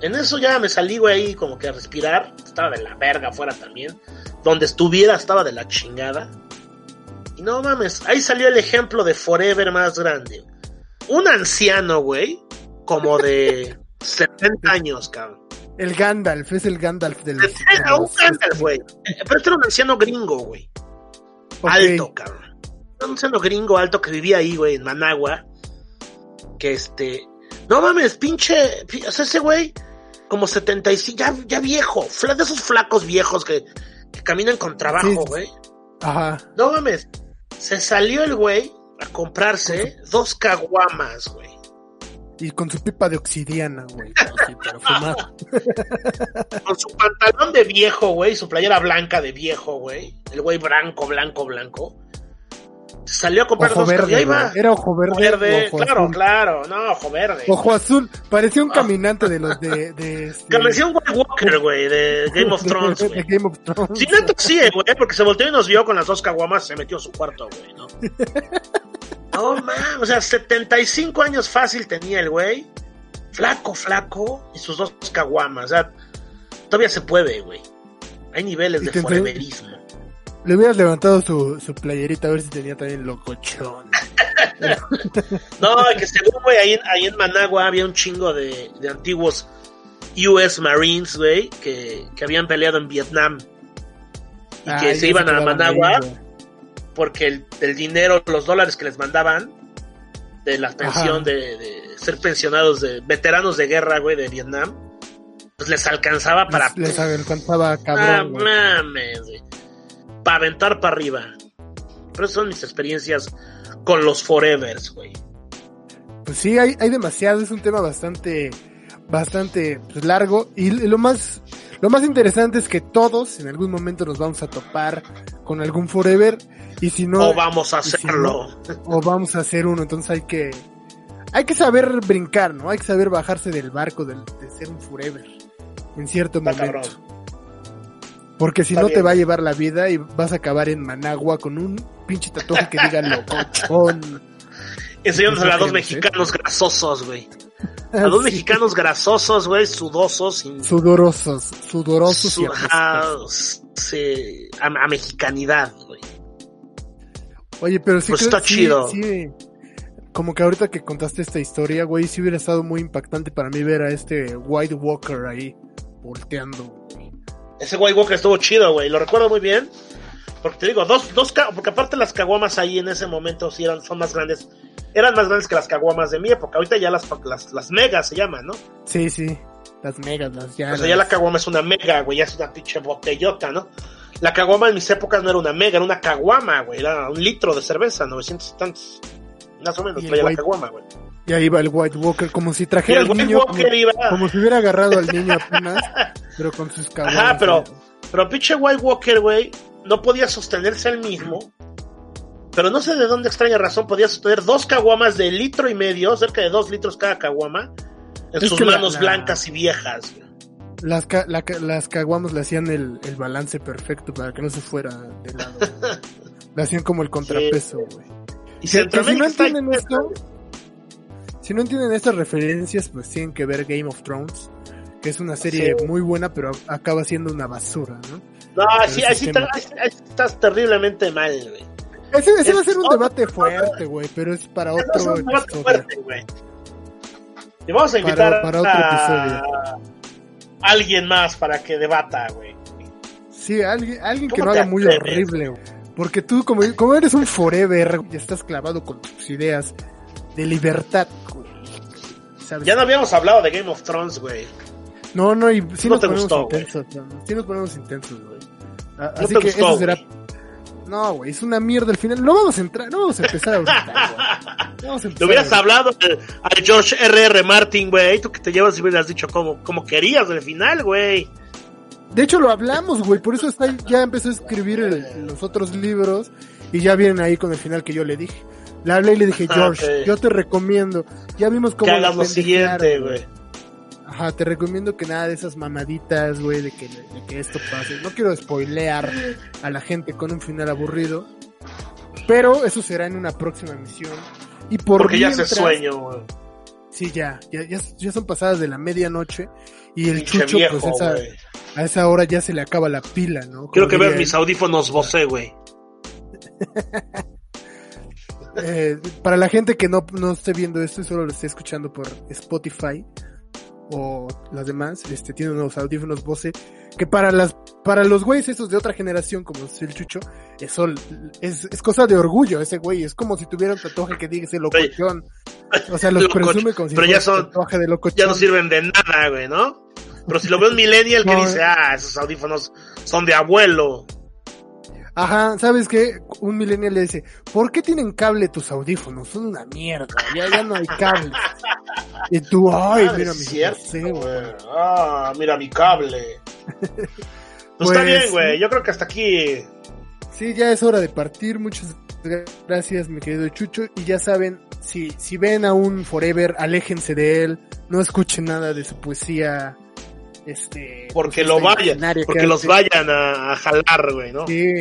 en 0.00 0.14
eso 0.16 0.38
ya 0.38 0.58
me 0.58 0.68
salí, 0.68 0.98
güey, 0.98 1.26
ahí 1.26 1.34
como 1.34 1.58
que 1.58 1.68
a 1.68 1.72
respirar. 1.72 2.32
Estaba 2.44 2.70
de 2.70 2.82
la 2.82 2.94
verga 2.96 3.28
afuera 3.28 3.54
también. 3.54 3.96
Donde 4.44 4.66
estuviera 4.66 5.14
estaba 5.16 5.44
de 5.44 5.52
la 5.52 5.66
chingada. 5.68 6.28
Y 7.36 7.42
no 7.42 7.62
mames, 7.62 8.02
ahí 8.06 8.20
salió 8.20 8.48
el 8.48 8.56
ejemplo 8.58 9.04
de 9.04 9.14
Forever 9.14 9.70
más 9.72 9.98
grande. 9.98 10.44
Un 11.08 11.26
anciano, 11.28 12.00
güey, 12.00 12.38
como 12.84 13.18
de 13.18 13.78
70 14.00 14.70
años, 14.70 15.08
cabrón. 15.08 15.40
El 15.78 15.94
Gandalf, 15.94 16.52
es 16.52 16.66
el 16.66 16.78
Gandalf 16.78 17.22
del. 17.24 17.38
Era 17.74 17.96
un 17.96 18.08
Gandalf, 18.14 18.60
güey. 18.60 18.78
Pero 19.04 19.36
este 19.38 19.48
era 19.48 19.56
un 19.56 19.64
anciano 19.64 19.96
gringo, 19.96 20.38
güey. 20.38 20.70
Alto, 21.62 22.12
cabrón. 22.14 22.42
Era 22.98 23.06
Un 23.06 23.12
anciano 23.12 23.40
gringo 23.40 23.78
alto 23.78 24.00
que 24.00 24.10
vivía 24.10 24.38
ahí, 24.38 24.56
güey, 24.56 24.74
en 24.74 24.82
Managua. 24.82 25.44
Que 26.58 26.72
este. 26.74 27.26
No 27.68 27.80
mames, 27.80 28.16
pinche. 28.18 28.84
pi- 28.86 29.04
O 29.06 29.10
sea, 29.10 29.24
ese 29.24 29.38
güey, 29.38 29.72
como 30.28 30.46
75, 30.46 31.16
ya, 31.18 31.34
ya 31.46 31.60
viejo. 31.60 32.02
De 32.04 32.42
esos 32.42 32.60
flacos 32.60 33.06
viejos 33.06 33.44
que, 33.44 33.64
que 34.12 34.22
caminan 34.22 34.56
con 34.56 34.76
trabajo, 34.76 35.08
Sí. 35.08 35.16
güey. 35.26 35.48
Ajá. 36.02 36.38
No 36.56 36.72
mames. 36.72 37.08
Se 37.58 37.80
salió 37.80 38.24
el 38.24 38.34
güey 38.34 38.72
a 39.00 39.06
comprarse 39.06 39.96
dos 40.10 40.34
caguamas, 40.34 41.28
güey. 41.28 41.50
Y 42.38 42.50
con 42.50 42.68
su 42.70 42.82
pipa 42.82 43.08
de 43.08 43.16
obsidiana, 43.16 43.86
güey. 43.92 44.12
fumar. 44.80 45.16
Con 46.64 46.78
su 46.78 46.88
pantalón 46.96 47.52
de 47.52 47.62
viejo, 47.64 48.08
güey. 48.08 48.34
Su 48.34 48.48
playera 48.48 48.80
blanca 48.80 49.20
de 49.20 49.30
viejo, 49.32 49.76
güey. 49.78 50.16
El 50.32 50.40
güey 50.42 50.58
blanco, 50.58 51.06
blanco, 51.06 51.44
blanco. 51.44 51.96
Salió 53.04 53.42
a 53.42 53.46
comprar 53.46 53.72
Ojo 53.72 53.80
dos 53.80 53.90
caguamas. 53.90 54.08
Y 54.10 54.14
verde, 54.14 54.16
ahí 54.20 54.24
va. 54.24 54.52
Era 54.54 54.72
ojo 54.72 54.96
verde. 54.96 55.14
Verde, 55.20 55.66
ojo 55.66 55.76
claro, 55.78 56.00
azul. 56.02 56.14
claro, 56.14 56.62
no, 56.68 56.92
ojo 56.92 57.10
verde. 57.10 57.44
Ojo 57.48 57.72
azul. 57.72 58.10
Parecía 58.30 58.62
un 58.64 58.70
Ah. 58.70 58.74
caminante 58.74 59.28
de 59.28 59.38
los 59.40 59.58
de. 59.60 59.92
de 59.94 60.26
este- 60.28 60.58
parecía 60.58 60.86
un 60.86 60.94
White 60.94 61.12
Walker, 61.12 61.58
güey, 61.58 61.88
de 61.88 62.30
Game 62.34 62.52
of 62.52 62.62
Thrones, 62.66 62.98
de- 63.00 63.22
Game 63.28 63.46
of 63.48 63.58
Thrones. 63.64 63.98
Sí, 63.98 64.06
neta 64.10 64.32
sí, 64.36 64.58
eh, 64.60 64.70
güey, 64.72 64.84
porque 64.96 65.14
se 65.14 65.22
volteó 65.24 65.48
y 65.48 65.52
nos 65.52 65.66
vio 65.66 65.84
con 65.84 65.96
las 65.96 66.06
dos 66.06 66.22
caguamas, 66.22 66.64
se 66.66 66.76
metió 66.76 66.96
a 66.96 67.00
su 67.00 67.10
cuarto, 67.12 67.48
güey, 67.50 67.74
¿no? 67.74 67.86
No, 69.32 69.54
man, 69.62 69.74
o 70.00 70.04
sea, 70.04 70.20
75 70.20 71.22
años 71.22 71.48
fácil 71.48 71.86
tenía 71.86 72.20
el 72.20 72.28
güey. 72.28 72.66
Flaco, 73.32 73.74
flaco, 73.74 74.50
y 74.54 74.58
sus 74.58 74.76
dos 74.76 74.92
caguamas, 75.10 75.64
o 75.64 75.68
sea, 75.68 75.90
todavía 76.68 76.90
se 76.90 77.00
puede, 77.00 77.40
güey. 77.40 77.60
Hay 78.34 78.44
niveles 78.44 78.82
de 78.84 78.92
foreverismo. 79.00 79.71
Le 80.44 80.56
hubieras 80.56 80.76
levantado 80.76 81.20
su, 81.22 81.60
su 81.60 81.74
playerita 81.74 82.28
a 82.28 82.32
ver 82.32 82.42
si 82.42 82.48
tenía 82.48 82.76
también 82.76 83.06
locochón. 83.06 83.90
No, 85.60 85.74
que 85.98 86.06
según, 86.06 86.40
güey, 86.44 86.56
ahí, 86.56 86.72
en- 86.74 86.86
ahí 86.86 87.06
en 87.06 87.16
Managua 87.16 87.66
había 87.66 87.84
un 87.84 87.92
chingo 87.92 88.32
de, 88.32 88.70
de 88.80 88.88
antiguos 88.88 89.48
US 90.16 90.60
Marines, 90.60 91.16
güey, 91.16 91.48
que, 91.48 92.06
que 92.14 92.24
habían 92.24 92.46
peleado 92.46 92.78
en 92.78 92.86
Vietnam 92.86 93.38
y 94.64 94.70
Ah, 94.70 94.76
que 94.80 94.94
se 94.94 95.08
iban 95.08 95.28
a 95.28 95.38
ahí, 95.38 95.44
Managua 95.44 96.00
porque 96.94 97.26
el, 97.26 97.46
el 97.60 97.74
dinero, 97.74 98.22
los 98.26 98.46
dólares 98.46 98.76
que 98.76 98.84
les 98.84 98.98
mandaban 98.98 99.50
de 100.44 100.58
la 100.58 100.70
pensión 100.72 101.24
de, 101.24 101.34
de 101.56 101.82
ser 101.98 102.18
pensionados 102.18 102.80
de 102.80 103.00
veteranos 103.00 103.56
de 103.56 103.66
guerra, 103.66 103.98
güey, 103.98 104.14
de 104.14 104.28
Vietnam, 104.28 104.74
pues 105.56 105.68
les 105.70 105.86
alcanzaba 105.86 106.46
para... 106.48 106.68
Les, 106.76 106.88
les 106.88 106.98
alcanzaba 106.98 107.72
ah, 107.72 107.78
cabrón, 107.82 108.32
güey. 108.32 108.44
mames, 108.44 109.20
güey. 109.22 109.42
Para 110.32 110.46
aventar 110.46 110.80
para 110.80 110.94
arriba. 110.94 111.20
Pero 112.14 112.24
esas 112.24 112.32
son 112.32 112.48
mis 112.48 112.62
experiencias 112.62 113.28
con 113.84 114.02
los 114.02 114.22
Forevers, 114.22 114.94
güey. 114.94 115.12
Pues 116.24 116.38
sí, 116.38 116.58
hay, 116.58 116.74
hay 116.80 116.88
demasiado, 116.88 117.42
es 117.42 117.50
un 117.50 117.60
tema 117.60 117.82
bastante, 117.82 118.50
bastante 119.10 119.78
pues, 119.92 120.06
largo 120.06 120.48
y 120.56 120.70
lo 120.70 120.96
más, 120.96 121.42
lo 121.82 121.90
más 121.90 122.02
interesante 122.02 122.60
es 122.60 122.66
que 122.66 122.80
todos 122.80 123.40
en 123.40 123.48
algún 123.48 123.70
momento 123.70 124.06
nos 124.06 124.16
vamos 124.16 124.42
a 124.42 124.48
topar 124.48 125.02
con 125.44 125.60
algún 125.60 125.86
forever 125.86 126.38
y 126.80 126.88
si 126.88 127.06
no, 127.06 127.28
o 127.28 127.34
vamos 127.34 127.74
a 127.74 127.82
si 127.82 127.96
hacerlo. 127.96 128.58
o 128.86 129.02
vamos 129.02 129.36
a 129.36 129.40
hacer 129.40 129.66
uno, 129.66 129.82
entonces 129.82 130.10
hay 130.12 130.22
que, 130.22 130.50
hay 131.34 131.44
que 131.44 131.54
saber 131.54 132.00
brincar, 132.06 132.54
¿no? 132.54 132.70
Hay 132.70 132.78
que 132.78 132.84
saber 132.84 133.10
bajarse 133.10 133.50
del 133.50 133.70
barco 133.70 134.06
del, 134.06 134.24
de 134.40 134.50
ser 134.50 134.70
un 134.70 134.80
forever 134.80 135.26
en 135.98 136.08
cierto 136.08 136.38
Está 136.38 136.52
momento. 136.52 136.88
cabrón. 136.88 137.21
Porque 138.42 138.64
si 138.64 138.74
Está 138.74 138.82
no 138.82 138.88
te 138.88 139.02
va 139.02 139.12
a 139.12 139.14
llevar 139.14 139.40
la 139.40 139.52
vida 139.52 139.88
y 139.88 139.98
vas 139.98 140.32
a 140.32 140.36
acabar 140.36 140.68
en 140.68 140.82
Managua 140.82 141.38
con 141.38 141.58
un 141.58 141.76
pinche 142.08 142.30
tatuaje 142.30 142.68
que 142.70 142.78
diga 142.82 143.00
locochón. 143.02 144.20
Enseñándosele 145.04 145.52
a 145.52 145.58
dos 145.58 145.72
mexicanos 145.72 146.32
grasosos, 146.32 147.06
güey. 147.06 147.28
A 147.92 148.00
dos 148.08 148.24
Sí. 148.24 148.30
mexicanos 148.32 148.74
grasosos, 148.74 149.46
güey, 149.46 149.64
sudosos, 149.66 150.38
sin 150.38 150.64
Sudorosos, 150.64 151.44
sudorosos 151.70 152.32
su- 152.32 152.46
apestosos. 152.46 153.62
sí, 153.76 154.48
a, 154.60 154.66
a 154.66 154.88
mexicanidad, 154.88 155.72
güey. 155.86 156.00
Oye, 157.60 157.78
pero 157.78 158.00
sí 158.00 158.10
Pues 158.10 158.22
creo- 158.26 158.30
está 158.38 158.40
sí- 158.48 158.54
chido. 158.56 158.88
sí, 158.88 159.28
como 160.12 160.34
que 160.34 160.42
ahorita 160.42 160.68
que 160.68 160.80
contaste 160.80 161.22
esta 161.22 161.38
historia, 161.38 161.84
güey, 161.84 162.08
sí 162.08 162.20
hubiera 162.22 162.36
estado 162.38 162.64
muy 162.64 162.80
impactante 162.80 163.30
para 163.30 163.50
mí 163.50 163.62
ver 163.62 163.82
a 163.82 163.90
este 163.90 164.36
White 164.36 164.74
Walker 164.74 165.26
ahí 165.26 165.54
volteando. 166.02 166.81
Ese 167.62 167.76
White 167.76 167.96
Walker 167.96 168.14
estuvo 168.14 168.36
chido, 168.38 168.72
güey. 168.72 168.88
Lo 168.88 168.98
recuerdo 168.98 169.28
muy 169.28 169.38
bien. 169.38 169.70
Porque 170.42 170.58
te 170.58 170.66
digo, 170.66 170.84
dos, 170.84 171.14
dos, 171.14 171.32
porque 171.54 171.70
aparte 171.70 171.96
las 171.96 172.12
caguamas 172.12 172.58
ahí 172.58 172.80
en 172.80 172.88
ese 172.88 173.06
momento 173.06 173.52
sí 173.52 173.64
eran, 173.64 173.80
son 173.80 173.98
más 173.98 174.12
grandes. 174.12 174.48
Eran 174.92 175.14
más 175.14 175.28
grandes 175.28 175.46
que 175.46 175.54
las 175.54 175.68
caguamas 175.68 176.10
de 176.10 176.18
mi 176.18 176.32
época. 176.32 176.58
Ahorita 176.58 176.76
ya 176.76 176.90
las, 176.90 177.08
las, 177.24 177.52
las 177.52 177.70
megas 177.70 178.08
se 178.08 178.16
llaman, 178.16 178.46
¿no? 178.46 178.54
Sí, 178.84 179.08
sí, 179.08 179.38
las 179.84 179.96
megas, 180.00 180.34
las 180.34 180.56
ya. 180.56 180.72
O 180.72 180.76
sea, 180.76 180.88
ya 180.88 180.96
la 180.96 181.06
caguama 181.06 181.38
es 181.38 181.46
una 181.46 181.62
mega, 181.62 182.00
güey. 182.00 182.18
Ya 182.18 182.24
es 182.24 182.34
una 182.34 182.52
pinche 182.52 182.80
botellota, 182.80 183.52
¿no? 183.52 183.68
La 184.20 184.32
caguama 184.32 184.68
en 184.68 184.74
mis 184.74 184.90
épocas 184.90 185.22
no 185.22 185.30
era 185.30 185.38
una 185.38 185.52
mega, 185.52 185.76
era 185.76 185.84
una 185.84 186.00
caguama, 186.00 186.62
güey. 186.62 186.80
Era 186.80 187.08
un 187.10 187.22
litro 187.22 187.54
de 187.54 187.62
cerveza, 187.62 188.04
900 188.06 188.48
y 188.48 188.58
tantos. 188.58 189.00
Más 189.64 189.78
o 189.78 189.84
menos 189.84 190.04
traía 190.04 190.24
la 190.24 190.34
caguama, 190.34 190.68
güey. 190.68 190.82
Ya 191.32 191.40
iba 191.40 191.60
el 191.60 191.68
White 191.72 191.96
Walker, 191.98 192.30
como 192.30 192.52
si 192.52 192.64
Y 192.64 192.66
trajera 192.66 193.00
el 193.00 193.10
al 193.10 193.16
niño, 193.16 193.40
como, 193.46 193.58
iba... 193.58 193.92
como 194.10 194.28
si 194.28 194.38
hubiera 194.38 194.58
agarrado 194.58 194.98
al 194.98 195.06
niño 195.06 195.34
apenas, 195.34 195.82
pero 196.36 196.52
con 196.52 196.70
sus 196.70 196.88
cabrones. 196.90 197.18
Ajá, 197.20 197.36
pero, 197.38 197.64
pero 198.10 198.28
pinche 198.28 198.54
White 198.54 198.82
Walker, 198.82 199.20
güey, 199.20 199.50
no 199.86 200.02
podía 200.02 200.28
sostenerse 200.28 200.90
él 200.90 200.98
mismo. 200.98 201.38
Pero 202.54 202.68
no 202.68 202.82
sé 202.82 202.96
de 202.96 203.06
dónde 203.06 203.28
extraña 203.28 203.56
razón 203.56 203.86
podía 203.86 204.08
sostener 204.08 204.44
dos 204.44 204.66
caguamas 204.66 205.16
de 205.16 205.30
litro 205.30 205.70
y 205.70 205.74
medio, 205.74 206.14
cerca 206.18 206.42
de 206.42 206.50
dos 206.50 206.68
litros 206.70 206.98
cada 206.98 207.18
caguama, 207.18 207.72
en 208.32 208.42
Es 208.42 208.50
sus 208.50 208.60
la- 208.60 208.72
manos 208.72 208.94
la- 208.94 209.00
blancas 209.00 209.48
y 209.48 209.52
viejas. 209.52 210.12
güey. 210.14 210.22
Las, 210.82 211.06
ca- 211.06 211.24
la 211.28 211.42
ca- 211.42 211.60
las 211.60 211.88
caguamas 211.88 212.32
le 212.34 212.40
hacían 212.40 212.66
el, 212.66 213.00
el 213.04 213.16
balance 213.16 213.58
perfecto 213.58 214.12
para 214.12 214.32
que 214.34 214.42
no 214.42 214.50
se 214.50 214.60
fuera 214.60 214.90
de 215.22 215.32
lado. 215.32 215.58
le 216.56 216.62
hacían 216.62 216.82
como 216.82 217.02
el 217.02 217.08
contrapeso, 217.08 217.78
güey. 217.90 218.06
Y 218.60 218.66
si 218.66 218.76
no 218.78 218.82
ahí, 219.06 219.16
entienden 219.16 219.72
esto, 219.72 220.12
si 221.42 221.52
no 221.54 221.60
entienden 221.60 221.92
estas 221.92 222.14
referencias, 222.14 222.88
pues 222.88 223.08
tienen 223.10 223.32
que 223.32 223.44
ver 223.44 223.64
Game 223.66 223.84
of 223.84 224.02
Thrones, 224.02 224.50
que 225.02 225.10
es 225.10 225.20
una 225.20 225.36
serie 225.36 225.74
Sí. 225.78 225.86
muy 225.86 226.00
buena, 226.00 226.32
pero 226.32 226.52
acaba 226.68 227.04
siendo 227.04 227.32
una 227.34 227.46
basura, 227.46 227.98
¿no? 228.10 228.20
No, 228.54 228.64
sí, 228.88 229.00
ese 229.00 229.06
ahí 229.06 229.14
sí, 229.16 229.32
tema. 229.32 229.46
te- 229.52 229.58
ahí 229.58 229.62
sí- 229.62 229.74
ahí 229.80 229.90
sí 229.90 229.96
estás 230.08 230.38
terriblemente 230.40 231.10
mal, 231.10 231.32
güey. 231.50 231.64
Ese, 232.12 232.30
ese 232.40 232.52
va 232.52 232.60
a 232.60 232.64
ser 232.64 232.76
un 232.78 232.84
otro- 232.86 232.98
debate 232.98 233.26
fuerte, 233.26 233.84
güey, 233.86 234.08
pero 234.14 234.34
es 234.34 234.46
para 234.48 234.72
Eso 234.72 234.80
es 234.94 235.00
otro 235.02 235.14
un 235.14 235.18
debate 235.26 235.44
episodio. 235.44 235.62
fuerte, 235.64 235.96
güey. 235.96 236.24
Y 237.66 237.72
vamos 237.72 237.90
a 237.90 237.92
Para- 237.92 238.00
invitar 238.08 238.42
para 238.42 238.58
otro 238.60 238.70
a 238.70 239.42
alguien 240.62 241.06
más 241.08 241.36
para 241.36 241.62
que 241.62 241.78
debata, 241.78 242.26
güey. 242.34 242.54
Sí, 243.30 243.62
alguien, 243.62 243.98
alguien 244.02 244.30
que 244.30 244.36
¿Cómo 244.40 244.46
no 244.46 244.52
te 244.52 244.60
haga 244.60 244.70
muy 244.70 244.84
horrible, 244.84 245.48
güey. 245.48 245.62
Porque 245.96 246.22
tú, 246.22 246.44
como, 246.44 246.62
como 246.76 246.94
eres 246.94 247.12
un 247.14 247.26
forever, 247.26 248.00
y 248.10 248.16
estás 248.16 248.44
clavado 248.44 248.84
con 248.84 249.00
tus 249.02 249.28
ideas 249.30 249.74
de 250.36 250.46
libertad, 250.46 251.06
güey. 251.32 251.46
¿Sabes? 252.38 252.66
Ya 252.66 252.74
no 252.74 252.82
habíamos 252.82 253.12
hablado 253.12 253.42
de 253.42 253.50
Game 253.50 253.68
of 253.70 253.82
Thrones, 253.82 254.18
güey. 254.18 254.46
No, 255.14 255.34
no, 255.34 255.50
y 255.50 255.60
sí 255.76 255.88
No 255.88 255.94
nos 255.96 256.00
te 256.00 256.06
ponemos 256.06 256.20
gustó, 256.22 256.44
güey. 256.46 256.62
intensos, 256.62 256.96
¿no? 256.96 257.26
Sí 257.26 257.34
nos 257.34 257.46
ponemos 257.46 257.76
intensos, 257.76 258.18
güey. 258.20 258.38
A- 258.98 259.02
No 259.02 259.10
Así 259.16 259.34
te 259.34 259.40
que 259.40 259.46
gustó, 259.46 259.68
eso 259.70 259.78
será... 259.78 259.94
güey. 259.94 260.06
No, 260.86 261.12
güey, 261.14 261.30
es 261.30 261.42
una 261.42 261.60
mierda 261.60 261.90
al 261.92 261.96
final. 261.96 262.22
No 262.24 262.34
vamos 262.34 262.58
a 262.58 262.60
entrar, 262.60 262.90
no 262.90 263.00
vamos 263.00 263.20
a 263.20 263.24
empezar 263.24 263.54
ahorita, 263.54 263.84
güey. 263.84 264.66
No 264.82 264.88
vamos 264.88 265.00
a 265.00 265.02
Te 265.02 265.08
empezar 265.08 265.26
hubieras 265.26 265.52
ahorita. 265.52 265.58
hablado 265.58 265.90
de- 265.92 266.18
a 266.42 266.48
George 266.62 266.96
R.R. 267.00 267.42
Martin, 267.44 267.90
güey. 267.90 268.20
Tú 268.20 268.30
que 268.32 268.40
te 268.40 268.52
llevas 268.52 268.76
y 268.78 268.82
hubieras 268.82 269.06
dicho 269.06 269.28
como, 269.28 269.62
como 269.62 269.84
querías 269.84 270.28
del 270.28 270.42
final, 270.42 270.82
güey. 270.82 271.28
De 272.14 272.24
hecho, 272.24 272.38
lo 272.40 272.50
hablamos, 272.50 273.00
güey, 273.02 273.22
por 273.22 273.34
eso 273.34 273.48
está, 273.48 273.74
ya 273.88 274.02
empezó 274.02 274.28
a 274.28 274.32
escribir 274.32 274.80
el- 274.80 275.26
los 275.26 275.42
otros 275.42 275.74
libros 275.74 276.30
y 276.72 276.80
ya 276.80 276.94
vienen 276.94 277.20
ahí 277.20 277.36
con 277.38 277.52
el 277.52 277.58
final 277.58 277.82
que 277.84 277.92
yo 277.94 278.04
le 278.04 278.16
dije. 278.18 278.42
Le 278.84 278.92
hablé 278.92 279.12
y 279.14 279.16
le 279.16 279.26
dije, 279.26 279.46
Ah, 279.50 279.54
George, 279.54 280.04
yo 280.04 280.16
te 280.16 280.28
recomiendo. 280.28 281.04
Ya 281.38 281.48
vimos 281.48 281.72
Que 281.72 281.78
cómo 281.78 281.92
hagas 281.92 282.16
lo 282.16 282.22
la 282.22 282.28
pendejaron, 282.28 282.78
siguiente, 282.80 282.98
güey. 283.00 283.26
Ajá, 284.06 284.32
te 284.32 284.44
recomiendo 284.44 284.96
que 284.96 285.06
nada 285.06 285.28
de 285.28 285.34
esas 285.34 285.56
mamaditas, 285.56 286.38
güey, 286.40 286.60
de 286.60 286.70
que, 286.70 286.86
de 286.88 287.24
que 287.26 287.40
esto 287.40 287.58
pase. 287.70 287.98
No 288.02 288.10
quiero 288.10 288.34
spoilear 288.36 289.10
a 289.62 289.70
la 289.70 289.80
gente 289.80 290.12
con 290.12 290.32
un 290.32 290.40
final 290.40 290.68
aburrido. 290.68 291.26
Pero 292.26 292.64
eso 292.64 292.82
será 292.82 293.06
en 293.06 293.16
una 293.16 293.30
próxima 293.32 293.72
emisión. 293.72 294.12
Y 294.68 294.78
por 294.78 295.00
Porque 295.02 295.18
ya 295.18 295.28
mientras- 295.28 295.50
sueño, 295.50 295.96
güey. 295.98 296.18
Sí, 296.90 297.10
ya, 297.10 297.40
ya, 297.50 297.62
ya, 297.66 297.78
ya 297.96 298.12
son 298.12 298.26
pasadas 298.26 298.60
de 298.60 298.68
la 298.68 298.76
medianoche. 298.76 299.48
Y 299.96 300.10
el 300.10 300.16
Pinche 300.18 300.40
chucho, 300.40 300.56
viejo, 300.58 300.78
pues 300.78 300.94
esa, 300.94 301.14
a 301.80 301.84
esa 301.84 302.06
hora 302.08 302.24
ya 302.24 302.42
se 302.42 302.52
le 302.52 302.60
acaba 302.60 302.90
la 302.90 303.00
pila, 303.00 303.40
¿no? 303.46 303.68
Quiero 303.70 303.86
Como 303.86 303.88
que 303.88 303.96
veas 303.96 304.10
diría 304.12 304.18
mis 304.18 304.34
audífonos 304.34 304.90
Bose, 304.90 305.24
güey. 305.24 305.54
Eh, 308.56 308.98
para 309.22 309.36
la 309.36 309.48
gente 309.48 309.76
que 309.76 309.88
no, 309.88 310.04
no 310.12 310.32
esté 310.32 310.52
viendo 310.52 310.82
esto 310.82 311.00
y 311.00 311.04
solo 311.04 311.24
lo 311.24 311.32
esté 311.32 311.46
escuchando 311.46 311.92
por 311.92 312.06
Spotify 312.28 313.04
o 313.90 314.28
las 314.52 314.66
demás, 314.66 315.02
este 315.10 315.32
tiene 315.32 315.52
unos 315.52 315.76
audífonos 315.78 316.22
Bose 316.24 316.52
que 316.96 317.06
para 317.06 317.32
las 317.32 317.56
para 317.84 318.04
los 318.04 318.22
güeyes 318.24 318.48
esos 318.50 318.68
de 318.68 318.76
otra 318.76 318.92
generación 318.92 319.42
como 319.44 319.64
es 319.64 319.80
el 319.82 319.92
Chucho, 319.94 320.20
eso 320.60 320.86
es, 321.40 321.64
es 321.70 321.82
cosa 321.82 322.06
de 322.06 322.16
orgullo 322.16 322.60
ese 322.60 322.78
güey, 322.78 323.02
es 323.02 323.14
como 323.14 323.36
si 323.36 323.46
tuviera 323.46 323.74
un 323.74 323.80
tatuaje 323.80 324.16
que 324.18 324.28
dice 324.28 324.58
locochón. 324.58 325.24
O 325.90 325.98
sea, 325.98 326.10
los 326.10 326.28
presume 326.32 326.74
como 326.74 326.88
si 326.90 326.94
Pero 326.94 327.06
ya 327.06 327.20
son- 327.20 327.46
tatuaje 327.46 327.78
de 327.78 327.88
locochón. 327.88 328.18
Ya 328.18 328.26
no 328.26 328.34
sirven 328.34 328.68
de 328.68 328.82
nada, 328.82 329.28
güey, 329.30 329.48
¿no? 329.48 329.88
Pero 330.26 330.38
si 330.38 330.48
lo 330.48 330.58
ve 330.60 330.68
un 330.68 330.76
millennial 330.76 331.24
que 331.24 331.30
No, 331.34 331.40
dice, 331.44 331.62
ah, 331.62 331.94
esos 331.94 332.16
audífonos 332.18 332.72
son 333.04 333.24
de 333.24 333.34
abuelo. 333.34 334.06
Ajá, 335.14 335.58
¿sabes 335.58 335.88
qué? 335.88 336.20
Un 336.40 336.56
millennial 336.56 336.94
le 336.94 337.02
dice, 337.02 337.22
¿por 337.52 337.70
qué 337.70 337.82
tienen 337.82 338.12
cable 338.12 338.48
tus 338.48 338.72
audífonos? 338.72 339.28
Son 339.28 339.46
una 339.46 339.66
mierda, 339.66 340.06
ya, 340.34 340.48
ya 340.48 340.62
no 340.62 340.74
hay 340.74 340.86
cables. 340.86 341.32
Y 342.30 342.40
tú, 342.40 342.70
ay, 342.72 343.06
Ah, 343.08 343.14
mira 343.16 343.30
es 343.32 343.38
mi 343.38 343.44
cierto. 343.44 344.20
Ah, 344.74 345.32
mira 345.38 345.56
mi 345.58 345.68
cable. 345.68 346.40
Pues, 346.80 347.10
Pues, 347.78 347.90
está 347.90 348.02
bien, 348.04 348.30
güey. 348.30 348.60
Yo 348.60 348.68
creo 348.68 348.82
que 348.82 348.90
hasta 348.92 349.04
aquí. 349.06 349.56
Sí, 350.30 350.54
ya 350.54 350.70
es 350.70 350.82
hora 350.82 351.00
de 351.00 351.08
partir. 351.08 351.58
Muchas 351.58 351.96
gracias, 352.68 353.08
mi 353.08 353.20
querido 353.20 353.48
Chucho. 353.48 353.82
Y 353.96 354.04
ya 354.04 354.18
saben, 354.18 354.60
si, 354.80 355.10
si 355.18 355.36
ven 355.36 355.64
a 355.64 355.74
un 355.74 356.04
Forever, 356.04 356.54
aléjense 356.58 357.14
de 357.14 357.42
él. 357.44 357.58
No 357.88 358.00
escuchen 358.00 358.44
nada 358.44 358.72
de 358.72 358.84
su 358.84 358.94
poesía. 359.00 359.76
Este. 360.46 361.08
Porque 361.12 361.42
pues, 361.42 361.46
lo 361.46 361.58
esta 361.58 361.74
vayan. 361.74 362.14
Porque 362.26 362.46
los 362.46 362.66
vayan 362.66 363.08
a, 363.08 363.52
a 363.52 363.56
jalar, 363.56 364.12
güey, 364.12 364.32
¿no? 364.32 364.46
Sí, 364.46 364.72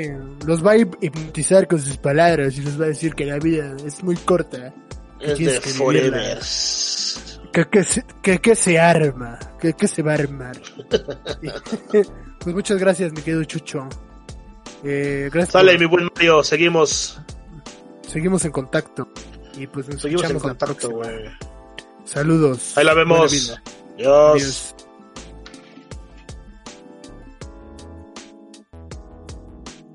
los 0.46 0.66
va 0.66 0.72
a 0.72 0.78
hipnotizar 0.78 1.68
con 1.68 1.80
sus 1.80 1.98
palabras 1.98 2.58
y 2.58 2.62
les 2.62 2.80
va 2.80 2.86
a 2.86 2.88
decir 2.90 3.14
que 3.14 3.26
la 3.26 3.38
vida 3.38 3.76
es 3.86 4.04
muy 4.04 4.16
corta. 4.16 4.74
Es 5.20 5.38
de 5.38 5.60
que. 5.60 5.70
Forevers. 5.70 7.40
Que, 7.54 7.66
que, 7.66 7.84
se, 7.84 8.04
que, 8.24 8.40
que 8.40 8.56
se 8.56 8.80
arma, 8.80 9.38
que, 9.60 9.74
que 9.74 9.88
se 9.88 10.02
va 10.02 10.12
a 10.12 10.16
armar. 10.16 10.58
Pues 12.44 12.56
muchas 12.56 12.80
gracias, 12.80 13.12
mi 13.12 13.22
querido 13.22 13.44
Chucho. 13.44 13.88
Eh, 14.84 15.30
gracias. 15.32 15.52
Sale, 15.54 15.74
por- 15.74 15.80
mi 15.80 15.86
buen 15.86 16.10
Mario. 16.16 16.44
Seguimos. 16.44 17.22
Seguimos 18.08 18.44
en 18.46 18.52
contacto. 18.52 19.08
Y 19.56 19.68
pues 19.68 19.88
nos 19.90 20.02
Seguimos 20.02 20.24
en 20.28 20.40
contacto, 20.40 20.90
güey. 20.90 21.26
Saludos. 22.04 22.76
Ahí 22.78 22.84
la 22.84 22.96
vemos. 22.96 23.32
Adiós. 23.32 23.62
Adiós. 24.34 24.76